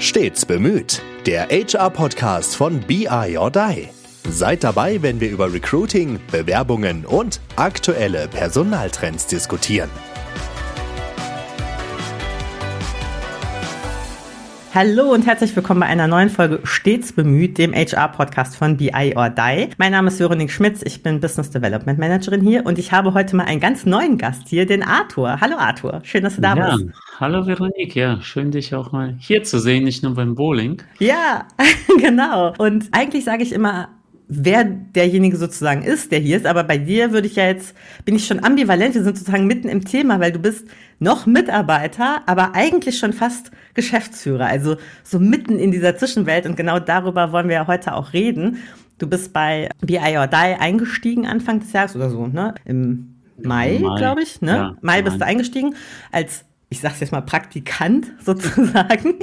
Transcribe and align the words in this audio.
Stets 0.00 0.46
bemüht. 0.46 1.02
Der 1.26 1.48
HR-Podcast 1.50 2.56
von 2.56 2.80
BI 2.80 3.36
or 3.36 3.50
Die. 3.50 3.88
Seid 4.30 4.64
dabei, 4.64 5.02
wenn 5.02 5.20
wir 5.20 5.28
über 5.28 5.52
Recruiting, 5.52 6.18
Bewerbungen 6.32 7.04
und 7.04 7.38
aktuelle 7.56 8.26
Personaltrends 8.28 9.26
diskutieren. 9.26 9.90
Hallo 14.72 15.12
und 15.12 15.26
herzlich 15.26 15.56
willkommen 15.56 15.80
bei 15.80 15.86
einer 15.86 16.06
neuen 16.06 16.30
Folge 16.30 16.60
Stets 16.62 17.12
bemüht, 17.12 17.58
dem 17.58 17.74
HR-Podcast 17.74 18.56
von 18.56 18.76
BI 18.76 19.14
or 19.16 19.28
Die. 19.28 19.68
Mein 19.78 19.90
Name 19.90 20.06
ist 20.06 20.20
Veronique 20.20 20.52
Schmitz, 20.52 20.82
ich 20.84 21.02
bin 21.02 21.18
Business 21.18 21.50
Development 21.50 21.98
Managerin 21.98 22.40
hier 22.40 22.64
und 22.64 22.78
ich 22.78 22.92
habe 22.92 23.12
heute 23.12 23.34
mal 23.34 23.46
einen 23.46 23.58
ganz 23.58 23.84
neuen 23.84 24.16
Gast 24.16 24.46
hier, 24.46 24.66
den 24.66 24.84
Arthur. 24.84 25.40
Hallo 25.40 25.56
Arthur, 25.56 26.00
schön, 26.04 26.22
dass 26.22 26.36
du 26.36 26.42
da 26.42 26.54
ja, 26.54 26.76
bist. 26.76 26.86
Hallo 27.18 27.44
Veronique, 27.44 27.96
ja, 27.96 28.20
schön 28.20 28.52
dich 28.52 28.72
auch 28.72 28.92
mal 28.92 29.16
hier 29.18 29.42
zu 29.42 29.58
sehen, 29.58 29.82
nicht 29.82 30.04
nur 30.04 30.14
beim 30.14 30.36
Bowling. 30.36 30.80
Ja, 31.00 31.48
genau. 31.98 32.54
Und 32.58 32.90
eigentlich 32.92 33.24
sage 33.24 33.42
ich 33.42 33.52
immer, 33.52 33.88
wer 34.32 34.64
derjenige 34.64 35.36
sozusagen 35.36 35.82
ist, 35.82 36.12
der 36.12 36.20
hier 36.20 36.36
ist. 36.36 36.46
Aber 36.46 36.62
bei 36.62 36.78
dir 36.78 37.12
würde 37.12 37.26
ich 37.26 37.36
ja 37.36 37.46
jetzt, 37.46 37.74
bin 38.04 38.14
ich 38.14 38.26
schon 38.26 38.42
ambivalent. 38.42 38.94
Wir 38.94 39.02
sind 39.02 39.16
sozusagen 39.16 39.46
mitten 39.46 39.68
im 39.68 39.84
Thema, 39.84 40.20
weil 40.20 40.30
du 40.30 40.38
bist 40.38 40.68
noch 41.00 41.26
Mitarbeiter, 41.26 42.22
aber 42.26 42.54
eigentlich 42.54 42.98
schon 42.98 43.12
fast 43.12 43.50
Geschäftsführer. 43.74 44.46
Also 44.46 44.76
so 45.02 45.18
mitten 45.18 45.58
in 45.58 45.72
dieser 45.72 45.96
Zwischenwelt. 45.96 46.46
Und 46.46 46.56
genau 46.56 46.78
darüber 46.78 47.32
wollen 47.32 47.48
wir 47.48 47.56
ja 47.56 47.66
heute 47.66 47.92
auch 47.94 48.12
reden. 48.12 48.58
Du 48.98 49.08
bist 49.08 49.32
bei 49.32 49.68
BI 49.80 49.98
or 50.16 50.28
Die 50.28 50.36
eingestiegen 50.36 51.26
Anfang 51.26 51.58
des 51.60 51.72
Jahres 51.72 51.96
oder 51.96 52.08
so, 52.08 52.26
ne? 52.28 52.54
Im 52.64 53.16
Mai, 53.42 53.78
Mai. 53.80 53.98
glaube 53.98 54.22
ich, 54.22 54.40
ne? 54.42 54.50
Ja, 54.52 54.76
Mai 54.80 55.02
bist 55.02 55.18
Mai. 55.18 55.24
du 55.24 55.30
eingestiegen 55.30 55.74
als 56.12 56.44
ich 56.70 56.80
sag's 56.80 57.00
jetzt 57.00 57.12
mal, 57.12 57.20
Praktikant 57.20 58.06
sozusagen, 58.24 59.16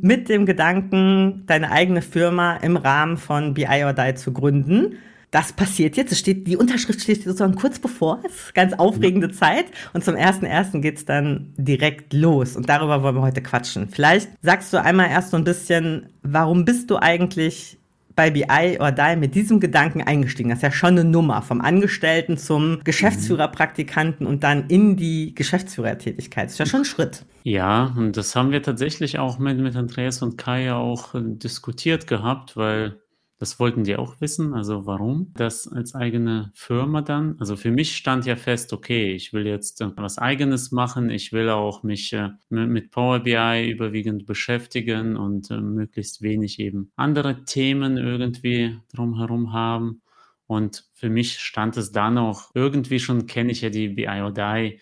mit 0.00 0.28
dem 0.28 0.46
Gedanken, 0.46 1.42
deine 1.46 1.70
eigene 1.70 2.00
Firma 2.00 2.56
im 2.56 2.76
Rahmen 2.76 3.18
von 3.18 3.54
BI 3.54 3.84
or 3.84 3.92
Die 3.92 4.14
zu 4.14 4.32
gründen. 4.32 4.96
Das 5.32 5.52
passiert 5.52 5.96
jetzt. 5.96 6.12
Es 6.12 6.18
steht, 6.18 6.46
die 6.46 6.58
Unterschrift 6.58 7.00
steht 7.00 7.24
sozusagen 7.24 7.54
kurz 7.54 7.78
bevor. 7.78 8.20
Es 8.24 8.34
ist 8.34 8.54
ganz 8.54 8.74
aufregende 8.74 9.28
ja. 9.28 9.32
Zeit. 9.32 9.64
Und 9.94 10.04
zum 10.04 10.14
ersten 10.14 10.44
ersten 10.44 10.82
geht's 10.82 11.06
dann 11.06 11.54
direkt 11.56 12.12
los. 12.12 12.54
Und 12.54 12.68
darüber 12.68 13.02
wollen 13.02 13.16
wir 13.16 13.22
heute 13.22 13.42
quatschen. 13.42 13.88
Vielleicht 13.88 14.28
sagst 14.42 14.72
du 14.74 14.80
einmal 14.80 15.08
erst 15.08 15.30
so 15.30 15.38
ein 15.38 15.44
bisschen, 15.44 16.10
warum 16.22 16.66
bist 16.66 16.90
du 16.90 16.98
eigentlich 16.98 17.78
bei 18.14 18.30
BI 18.30 18.78
or 18.80 18.92
Die 18.92 19.16
mit 19.16 19.34
diesem 19.34 19.60
Gedanken 19.60 20.02
eingestiegen? 20.02 20.50
Das 20.50 20.58
ist 20.58 20.62
ja 20.62 20.72
schon 20.72 20.90
eine 20.90 21.04
Nummer 21.04 21.42
vom 21.42 21.60
Angestellten 21.60 22.36
zum 22.36 22.80
Geschäftsführerpraktikanten 22.84 24.26
und 24.26 24.44
dann 24.44 24.66
in 24.68 24.96
die 24.96 25.34
Geschäftsführertätigkeit. 25.34 26.46
Das 26.46 26.52
ist 26.52 26.58
ja 26.58 26.66
schon 26.66 26.80
ein 26.82 26.84
Schritt. 26.84 27.24
Ja, 27.44 27.92
und 27.96 28.16
das 28.16 28.36
haben 28.36 28.52
wir 28.52 28.62
tatsächlich 28.62 29.18
auch 29.18 29.38
mit, 29.38 29.58
mit 29.58 29.74
Andreas 29.74 30.22
und 30.22 30.38
Kai 30.38 30.72
auch 30.72 31.14
äh, 31.14 31.20
diskutiert 31.22 32.06
gehabt, 32.06 32.56
weil 32.56 33.01
das 33.42 33.58
wollten 33.58 33.82
die 33.82 33.96
auch 33.96 34.20
wissen. 34.20 34.54
Also 34.54 34.86
warum 34.86 35.32
das 35.34 35.66
als 35.66 35.96
eigene 35.96 36.52
Firma 36.54 37.02
dann? 37.02 37.34
Also 37.40 37.56
für 37.56 37.72
mich 37.72 37.96
stand 37.96 38.24
ja 38.24 38.36
fest, 38.36 38.72
okay, 38.72 39.14
ich 39.14 39.32
will 39.32 39.48
jetzt 39.48 39.80
äh, 39.80 39.90
was 39.96 40.16
eigenes 40.16 40.70
machen. 40.70 41.10
Ich 41.10 41.32
will 41.32 41.48
auch 41.48 41.82
mich 41.82 42.12
äh, 42.12 42.28
mit 42.50 42.92
Power 42.92 43.18
BI 43.18 43.68
überwiegend 43.68 44.26
beschäftigen 44.26 45.16
und 45.16 45.50
äh, 45.50 45.60
möglichst 45.60 46.22
wenig 46.22 46.60
eben 46.60 46.92
andere 46.94 47.42
Themen 47.42 47.96
irgendwie 47.96 48.78
drumherum 48.94 49.52
haben. 49.52 50.02
Und 50.46 50.84
für 50.92 51.10
mich 51.10 51.40
stand 51.40 51.76
es 51.76 51.90
dann 51.90 52.18
auch, 52.18 52.52
irgendwie 52.54 53.00
schon 53.00 53.26
kenne 53.26 53.50
ich 53.50 53.62
ja 53.62 53.70
die 53.70 53.88
BI 53.88 54.78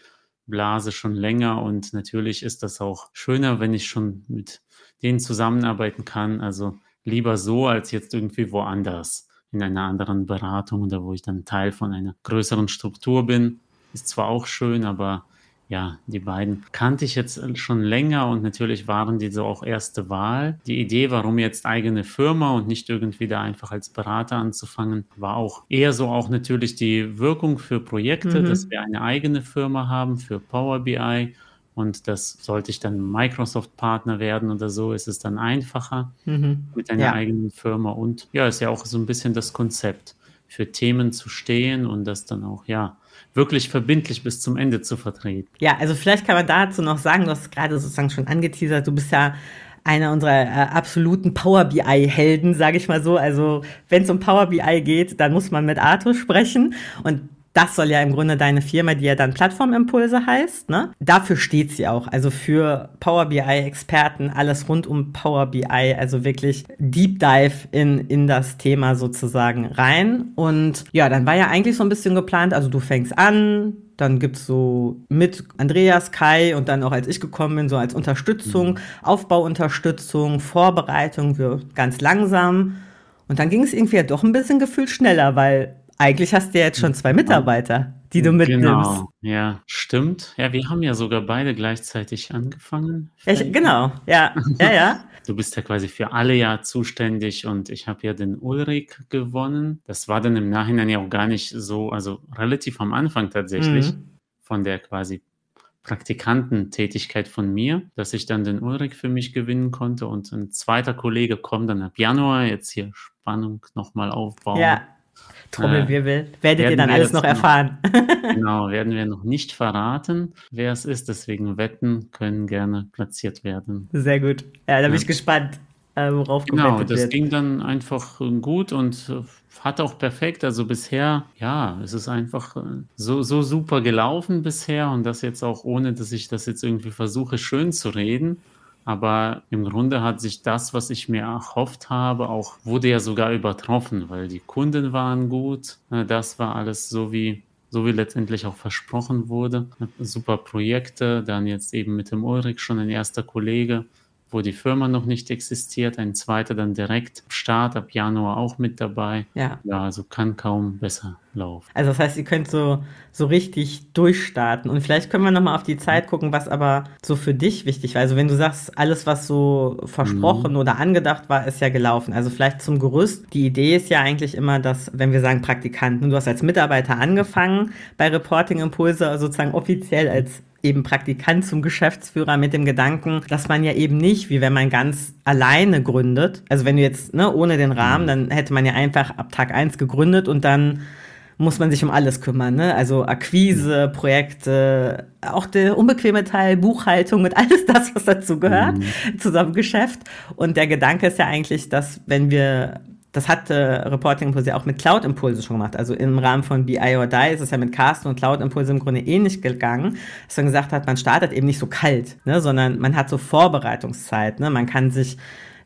Blase 0.47 0.93
schon 0.93 1.15
länger 1.15 1.63
und 1.63 1.95
natürlich 1.95 2.43
ist 2.43 2.63
das 2.63 2.83
auch 2.83 3.09
schöner, 3.15 3.59
wenn 3.59 3.73
ich 3.73 3.87
schon 3.87 4.25
mit 4.29 4.61
denen 5.03 5.19
zusammenarbeiten 5.19 6.05
kann. 6.05 6.43
Also 6.43 6.75
lieber 7.05 7.37
so 7.37 7.67
als 7.67 7.91
jetzt 7.91 8.15
irgendwie 8.15 8.53
woanders 8.53 9.29
in 9.53 9.63
einer 9.63 9.83
anderen 9.83 10.27
Beratung 10.27 10.83
oder 10.83 11.03
wo 11.03 11.13
ich 11.13 11.23
dann 11.23 11.45
Teil 11.45 11.73
von 11.73 11.93
einer 11.93 12.15
größeren 12.23 12.69
Struktur 12.69 13.27
bin. 13.27 13.61
Ist 13.93 14.09
zwar 14.09 14.29
auch 14.29 14.47
schön, 14.47 14.85
aber 14.85 15.25
ja, 15.69 15.99
die 16.09 16.19
beiden 16.19 16.65
kannte 16.73 17.05
ich 17.05 17.15
jetzt 17.15 17.41
schon 17.57 17.81
länger 17.83 18.27
und 18.27 18.43
natürlich 18.43 18.89
waren 18.89 19.21
die 19.21 19.31
so 19.31 19.45
auch 19.45 19.63
erste 19.63 20.09
Wahl. 20.09 20.59
Die 20.67 20.81
Idee, 20.81 21.13
warum 21.13 21.39
jetzt 21.39 21.65
eigene 21.65 22.03
Firma 22.03 22.51
und 22.51 22.67
nicht 22.67 22.89
irgendwie 22.91 23.29
da 23.29 23.41
einfach 23.41 23.71
als 23.71 23.89
Berater 23.89 24.37
anzufangen, 24.37 25.05
war 25.17 25.37
auch 25.37 25.63
eher 25.69 25.93
so 25.93 26.09
auch 26.09 26.29
natürlich 26.29 26.75
die 26.75 27.21
Wirkung 27.21 27.59
für 27.59 27.79
Projekte, 27.79 28.41
mhm. 28.41 28.47
dass 28.47 28.69
wir 28.69 28.83
eine 28.83 29.01
eigene 29.01 29.43
Firma 29.43 29.87
haben 29.87 30.19
für 30.19 30.41
Power 30.41 30.81
BI 30.81 31.35
und 31.75 32.09
das 32.09 32.39
sollte 32.41 32.71
ich 32.71 32.81
dann 32.81 33.01
Microsoft-Partner 33.11 34.19
werden 34.19 34.51
oder 34.51 34.69
so, 34.69 34.93
ist 34.93 35.09
es 35.09 35.19
dann 35.19 35.39
einfacher 35.39 36.13
mhm. 36.25 36.69
mit 36.75 36.91
einer 36.91 37.05
ja. 37.05 37.13
eigenen 37.13 37.51
Firma. 37.51 37.93
Und 37.93 38.29
ja, 38.33 38.47
ist 38.47 38.61
ja 38.61 38.69
auch 38.69 38.85
so 38.85 38.99
ein 38.99 39.07
bisschen 39.07 39.35
das 39.35 39.53
Konzept, 39.53 40.15
für 40.51 40.73
Themen 40.73 41.13
zu 41.13 41.29
stehen 41.29 41.87
und 41.87 42.05
das 42.05 42.25
dann 42.27 42.43
auch, 42.43 42.65
ja, 42.67 42.97
wirklich 43.35 43.69
verbindlich 43.69 44.25
bis 44.25 44.41
zum 44.41 44.57
Ende 44.57 44.83
zu 44.83 44.97
vertreten. 44.97 45.49
Ja, 45.61 45.77
also 45.79 45.95
vielleicht 45.95 46.27
kann 46.27 46.35
man 46.35 46.47
dazu 46.49 46.83
noch 46.83 46.99
sagen, 46.99 47.25
du 47.25 47.31
hast 47.31 47.53
gerade 47.53 47.79
sozusagen 47.79 48.11
schon 48.11 48.27
angeteasert, 48.27 48.85
du 48.85 48.93
bist 48.93 49.13
ja 49.13 49.37
einer 49.85 50.13
unserer 50.13 50.43
äh, 50.43 50.69
absoluten 50.73 51.35
Power 51.35 51.67
BI-Helden, 51.67 52.55
sage 52.55 52.79
ich 52.79 52.89
mal 52.89 53.01
so. 53.01 53.17
Also 53.17 53.63
wenn 53.89 54.03
es 54.03 54.11
um 54.11 54.19
Power 54.19 54.47
BI 54.47 54.83
geht, 54.83 55.21
dann 55.21 55.33
muss 55.33 55.53
man 55.53 55.65
mit 55.65 55.79
Arthur 55.79 56.15
sprechen. 56.15 56.75
Und 57.05 57.29
das 57.53 57.75
soll 57.75 57.91
ja 57.91 58.01
im 58.01 58.13
Grunde 58.13 58.37
deine 58.37 58.63
Firma, 58.63 58.95
die 58.95 59.07
ja 59.07 59.17
dann 59.17 59.35
Plattformimpulse 59.35 60.25
heißt, 60.25 60.71
ne? 60.71 60.93
Dafür 61.01 61.37
steht 61.37 61.73
sie 61.73 61.89
auch. 61.89 62.07
Also 62.07 62.31
für 62.31 62.91
Power 63.01 63.27
BI-Experten, 63.27 64.31
alles 64.31 64.69
rund 64.69 64.87
um 64.87 65.13
Power 65.13 65.47
BI, 65.47 65.65
also 65.99 66.25
wirklich 66.25 66.65
Deep 66.79 67.19
Dive 67.19 67.69
in, 67.73 68.07
in 68.07 68.27
das 68.29 68.57
Thema 68.57 68.95
sozusagen 68.95 69.67
rein. 69.67 70.29
Und 70.37 70.85
ja, 70.93 71.09
dann 71.09 71.27
war 71.27 71.35
ja 71.35 71.49
eigentlich 71.49 71.77
so 71.77 71.83
ein 71.83 71.89
bisschen 71.89 72.15
geplant, 72.15 72.55
also 72.55 72.69
du 72.69 72.79
fängst 72.79 73.19
an, 73.19 73.75
dann 73.97 74.19
gibt's 74.19 74.47
so 74.47 74.97
mit 75.09 75.45
Andreas, 75.59 76.13
Kai 76.13 76.57
und 76.57 76.69
dann 76.69 76.83
auch 76.83 76.93
als 76.93 77.07
ich 77.07 77.21
gekommen 77.21 77.57
bin, 77.57 77.69
so 77.69 77.77
als 77.77 77.95
Unterstützung, 77.95 78.71
mhm. 78.75 78.79
Aufbauunterstützung, 79.03 80.41
Vorbereitung, 80.41 81.37
wir 81.37 81.61
ganz 81.75 82.01
langsam. 82.01 82.77
Und 83.29 83.39
dann 83.39 83.51
ging 83.51 83.63
es 83.63 83.73
irgendwie 83.73 83.97
ja 83.97 84.03
doch 84.03 84.23
ein 84.25 84.33
bisschen 84.33 84.59
gefühlt 84.59 84.91
schneller, 84.91 85.37
weil 85.37 85.77
eigentlich 86.01 86.33
hast 86.33 86.55
du 86.55 86.59
ja 86.59 86.65
jetzt 86.65 86.81
schon 86.81 86.95
zwei 86.95 87.13
Mitarbeiter, 87.13 87.93
die 88.15 88.23
du 88.23 88.33
mitnimmst. 88.33 88.67
Genau, 88.67 89.11
ja, 89.21 89.61
stimmt. 89.67 90.33
Ja, 90.39 90.51
wir 90.51 90.71
haben 90.71 90.83
ja 90.83 90.95
sogar 90.95 91.21
beide 91.21 91.55
gleichzeitig 91.55 92.33
angefangen. 92.33 93.11
Ich, 93.27 93.53
genau, 93.53 93.93
ja, 94.07 94.35
ja, 94.59 94.73
ja. 94.73 95.05
Du 95.27 95.37
bist 95.37 95.55
ja 95.55 95.63
quasi 95.63 95.87
für 95.87 96.13
alle 96.13 96.35
ja 96.35 96.63
zuständig 96.63 97.47
und 97.47 97.69
ich 97.69 97.87
habe 97.87 98.01
ja 98.07 98.15
den 98.15 98.37
Ulrich 98.37 98.97
gewonnen. 99.11 99.83
Das 99.85 100.09
war 100.09 100.23
dann 100.23 100.35
im 100.35 100.49
Nachhinein 100.49 100.89
ja 100.89 100.99
auch 100.99 101.11
gar 101.11 101.27
nicht 101.27 101.51
so, 101.51 101.91
also 101.91 102.23
relativ 102.35 102.81
am 102.81 102.95
Anfang 102.95 103.29
tatsächlich 103.29 103.93
mhm. 103.93 104.19
von 104.41 104.65
der 104.65 104.79
quasi 104.79 105.23
Praktikantentätigkeit 105.83 107.29
von 107.29 107.53
mir, 107.53 107.83
dass 107.95 108.15
ich 108.15 108.25
dann 108.25 108.45
den 108.45 108.61
Ulrich 108.61 108.95
für 108.95 109.11
mich 109.11 109.35
gewinnen 109.35 109.71
konnte 109.71 110.07
und 110.07 110.33
ein 110.33 110.51
zweiter 110.51 110.95
Kollege 110.95 111.37
kommt 111.37 111.69
dann 111.69 111.83
ab 111.83 111.99
Januar, 111.99 112.45
jetzt 112.45 112.71
hier 112.71 112.91
Spannung 112.95 113.67
nochmal 113.75 114.11
aufbauen. 114.11 114.59
Ja, 114.59 114.83
Trommelwirbel. 115.51 116.13
Äh, 116.13 116.43
Werdet 116.43 116.71
ihr 116.71 116.77
dann 116.77 116.91
alles 116.91 117.13
noch 117.13 117.25
erfahren. 117.25 117.79
Noch, 117.83 118.35
genau, 118.35 118.69
werden 118.71 118.93
wir 118.93 119.07
noch 119.07 119.25
nicht 119.25 119.53
verraten, 119.53 120.33
wer 120.51 120.73
es 120.73 120.85
ist. 120.85 121.09
Deswegen 121.09 121.57
Wetten 121.57 122.11
können 122.13 122.47
gerne 122.47 122.89
platziert 122.93 123.45
werden. 123.45 123.89
Sehr 123.93 124.21
gut. 124.21 124.45
Ja, 124.69 124.81
da 124.81 124.83
bin 124.83 124.93
ja. 124.93 125.01
ich 125.01 125.07
gespannt, 125.07 125.59
äh, 125.97 126.13
worauf 126.13 126.45
genau, 126.45 126.77
gewettet 126.77 126.79
wird. 126.79 126.89
Genau, 126.89 127.01
das 127.03 127.09
ging 127.11 127.31
dann 127.31 127.63
einfach 127.63 128.21
gut 128.41 128.73
und 128.73 129.09
äh, 129.09 129.23
hat 129.61 129.81
auch 129.81 129.99
perfekt. 129.99 130.45
Also 130.45 130.67
bisher, 130.67 131.25
ja, 131.39 131.81
es 131.83 131.93
ist 131.95 132.09
einfach 132.09 132.57
so, 132.97 133.23
so 133.23 133.43
super 133.43 133.81
gelaufen 133.81 134.43
bisher 134.43 134.91
und 134.91 135.05
das 135.05 135.23
jetzt 135.23 135.43
auch 135.43 135.65
ohne, 135.65 135.93
dass 135.93 136.13
ich 136.13 136.29
das 136.29 136.47
jetzt 136.47 136.63
irgendwie 136.63 136.91
versuche, 136.91 137.39
schön 137.39 137.73
zu 137.73 137.91
reden. 137.91 138.39
Aber 138.85 139.43
im 139.51 139.65
Grunde 139.65 140.03
hat 140.03 140.21
sich 140.21 140.43
das, 140.43 140.75
was 140.75 140.91
ich 140.91 141.09
mir 141.09 141.23
erhofft 141.23 141.91
habe, 141.91 142.29
auch 142.29 142.55
wurde 142.65 142.89
ja 142.89 142.99
sogar 142.99 143.33
übertroffen, 143.33 144.09
weil 144.09 144.27
die 144.27 144.41
Kunden 144.41 144.93
waren 144.93 145.29
gut. 145.29 145.77
Das 145.91 146.39
war 146.39 146.57
alles 146.57 146.89
so 146.89 147.13
wie 147.13 147.43
so 147.71 147.87
wie 147.87 147.93
letztendlich 147.93 148.47
auch 148.47 148.57
versprochen 148.57 149.29
wurde. 149.29 149.67
Super 150.01 150.37
Projekte, 150.37 151.23
dann 151.23 151.47
jetzt 151.47 151.73
eben 151.73 151.95
mit 151.97 152.11
dem 152.11 152.25
Ulrich 152.25 152.61
schon 152.61 152.81
ein 152.81 152.91
erster 152.91 153.23
Kollege, 153.23 153.85
wo 154.31 154.41
die 154.41 154.53
Firma 154.53 154.89
noch 154.89 155.07
nicht 155.07 155.31
existiert, 155.31 155.99
ein 155.99 156.15
zweiter 156.15 156.55
dann 156.55 156.75
direkt 156.75 157.25
Start 157.29 157.77
ab 157.77 157.91
Januar 157.93 158.37
auch 158.37 158.59
mit 158.59 158.81
dabei. 158.81 159.27
Ja, 159.35 159.59
ja 159.65 159.83
also 159.83 160.05
kann 160.05 160.37
kaum 160.37 160.79
besser 160.79 161.19
laufen. 161.35 161.69
Also 161.75 161.91
das 161.91 161.99
heißt, 161.99 162.17
ihr 162.17 162.25
könnt 162.25 162.49
so, 162.49 162.83
so 163.13 163.27
richtig 163.27 163.93
durchstarten. 163.93 164.71
Und 164.71 164.81
vielleicht 164.81 165.11
können 165.11 165.25
wir 165.25 165.31
nochmal 165.31 165.57
auf 165.57 165.63
die 165.63 165.77
Zeit 165.77 166.07
gucken, 166.07 166.33
was 166.33 166.49
aber 166.49 166.85
so 167.05 167.17
für 167.17 167.35
dich 167.35 167.67
wichtig 167.67 167.95
war. 167.95 168.03
Also 168.03 168.17
wenn 168.17 168.29
du 168.29 168.37
sagst, 168.37 168.77
alles, 168.79 169.07
was 169.07 169.27
so 169.27 169.81
versprochen 169.85 170.53
mhm. 170.53 170.59
oder 170.59 170.79
angedacht 170.79 171.29
war, 171.29 171.47
ist 171.47 171.61
ja 171.61 171.69
gelaufen. 171.69 172.13
Also 172.13 172.31
vielleicht 172.31 172.63
zum 172.63 172.79
Gerüst. 172.79 173.33
Die 173.33 173.47
Idee 173.47 173.77
ist 173.77 173.91
ja 173.91 174.01
eigentlich 174.01 174.37
immer, 174.37 174.59
dass, 174.59 174.91
wenn 174.95 175.13
wir 175.13 175.21
sagen 175.21 175.43
Praktikanten, 175.43 176.11
du 176.11 176.17
hast 176.17 176.29
als 176.29 176.43
Mitarbeiter 176.43 176.99
angefangen 176.99 177.73
bei 177.97 178.09
Reporting 178.09 178.61
Impulse, 178.61 179.19
sozusagen 179.19 179.53
offiziell 179.53 180.09
als 180.09 180.43
eben 180.63 180.83
Praktikant 180.83 181.45
zum 181.45 181.63
Geschäftsführer 181.63 182.37
mit 182.37 182.53
dem 182.53 182.65
Gedanken, 182.65 183.23
dass 183.29 183.49
man 183.49 183.65
ja 183.65 183.73
eben 183.73 183.97
nicht, 183.97 184.31
wie 184.31 184.41
wenn 184.41 184.53
man 184.53 184.71
ganz 184.71 185.15
alleine 185.25 185.83
gründet, 185.83 186.43
also 186.49 186.65
wenn 186.65 186.77
du 186.77 186.83
jetzt 186.83 187.15
ne, 187.15 187.33
ohne 187.33 187.57
den 187.57 187.73
Rahmen, 187.73 188.05
mhm. 188.05 188.09
dann 188.09 188.31
hätte 188.31 188.53
man 188.53 188.67
ja 188.67 188.73
einfach 188.75 189.17
ab 189.17 189.33
Tag 189.33 189.53
eins 189.53 189.79
gegründet 189.79 190.29
und 190.29 190.45
dann 190.45 190.83
muss 191.39 191.59
man 191.59 191.71
sich 191.71 191.83
um 191.83 191.91
alles 191.91 192.21
kümmern, 192.21 192.55
ne? 192.55 192.75
Also 192.75 193.07
Akquise, 193.07 193.91
Projekte, 193.95 195.07
auch 195.23 195.47
der 195.47 195.79
unbequeme 195.79 196.23
Teil, 196.25 196.59
Buchhaltung 196.59 197.25
und 197.25 197.35
alles 197.35 197.65
das, 197.65 197.95
was 197.95 198.05
dazu 198.05 198.39
gehört, 198.39 198.77
mhm. 198.77 199.19
zusammen 199.19 199.55
Geschäft. 199.55 200.01
Und 200.37 200.59
der 200.59 200.67
Gedanke 200.67 201.07
ist 201.07 201.19
ja 201.19 201.27
eigentlich, 201.27 201.71
dass 201.71 202.03
wenn 202.05 202.31
wir 202.31 202.81
das 203.13 203.29
hat 203.29 203.51
äh, 203.51 203.55
Reporting 203.55 204.29
Impulse 204.29 204.51
ja 204.51 204.57
auch 204.57 204.65
mit 204.65 204.79
Cloud 204.79 205.05
Impulse 205.05 205.43
schon 205.43 205.57
gemacht. 205.57 205.77
Also 205.77 205.95
im 205.95 206.19
Rahmen 206.19 206.43
von 206.43 206.65
BI 206.67 206.97
or 206.97 207.07
Die 207.07 207.33
ist 207.33 207.41
es 207.41 207.51
ja 207.51 207.59
mit 207.59 207.73
Carsten 207.73 208.09
und 208.09 208.17
Cloud 208.17 208.41
Impulse 208.41 208.73
im 208.73 208.79
Grunde 208.79 209.01
ähnlich 209.01 209.43
gegangen, 209.43 209.99
dass 210.27 210.37
man 210.37 210.47
gesagt 210.47 210.73
hat, 210.73 210.87
man 210.87 210.97
startet 210.97 211.33
eben 211.33 211.47
nicht 211.47 211.59
so 211.59 211.67
kalt, 211.67 212.17
ne, 212.25 212.41
sondern 212.41 212.79
man 212.79 212.95
hat 212.95 213.09
so 213.09 213.19
Vorbereitungszeit. 213.19 214.39
Ne? 214.39 214.51
Man 214.51 214.67
kann 214.67 214.91
sich 214.91 215.17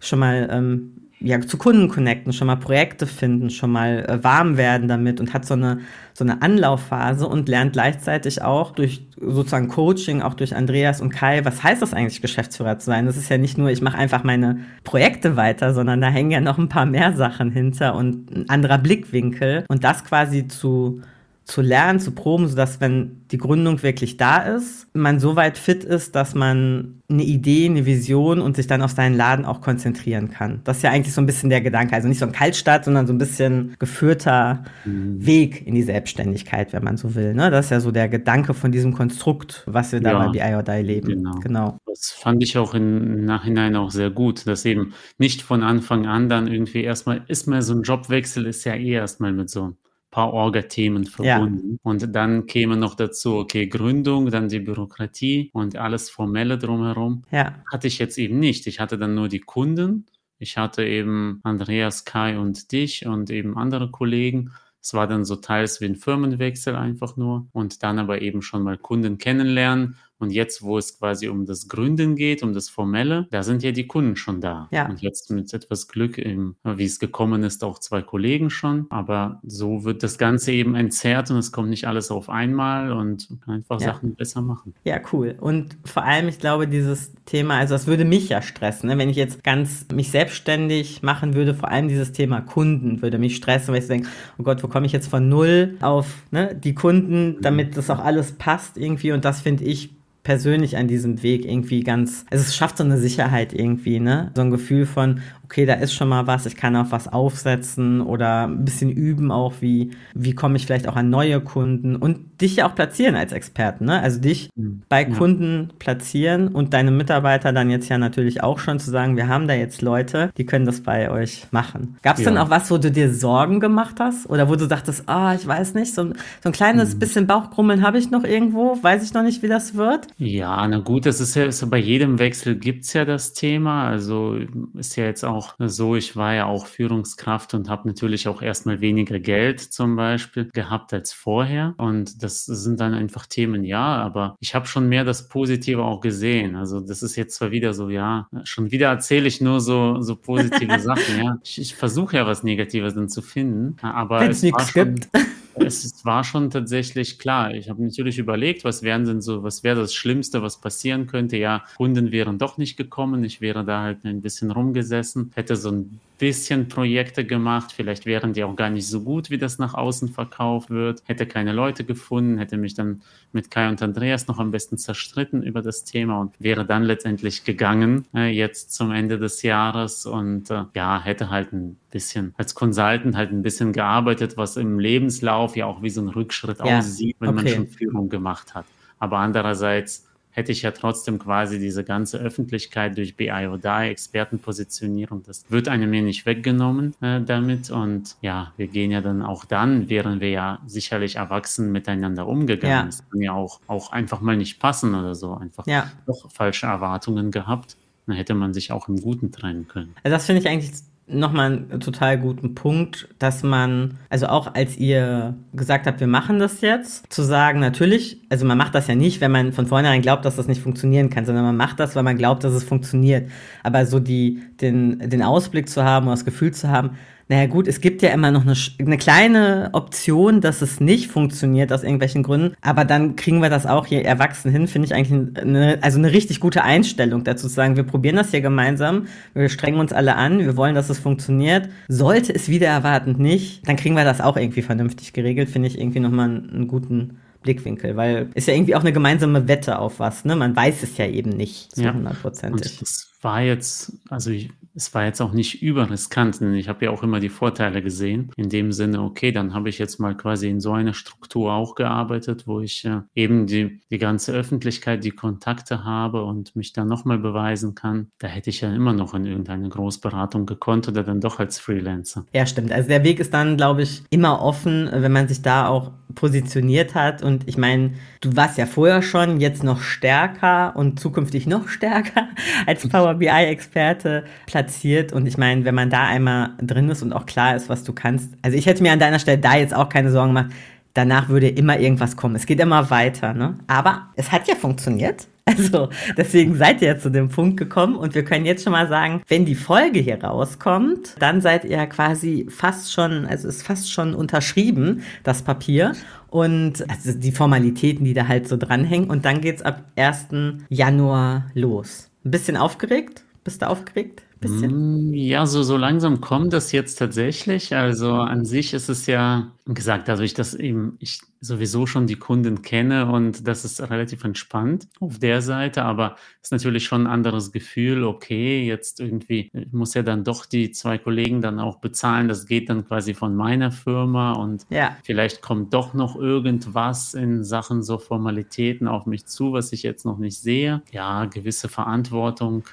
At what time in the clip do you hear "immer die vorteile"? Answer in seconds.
257.02-257.82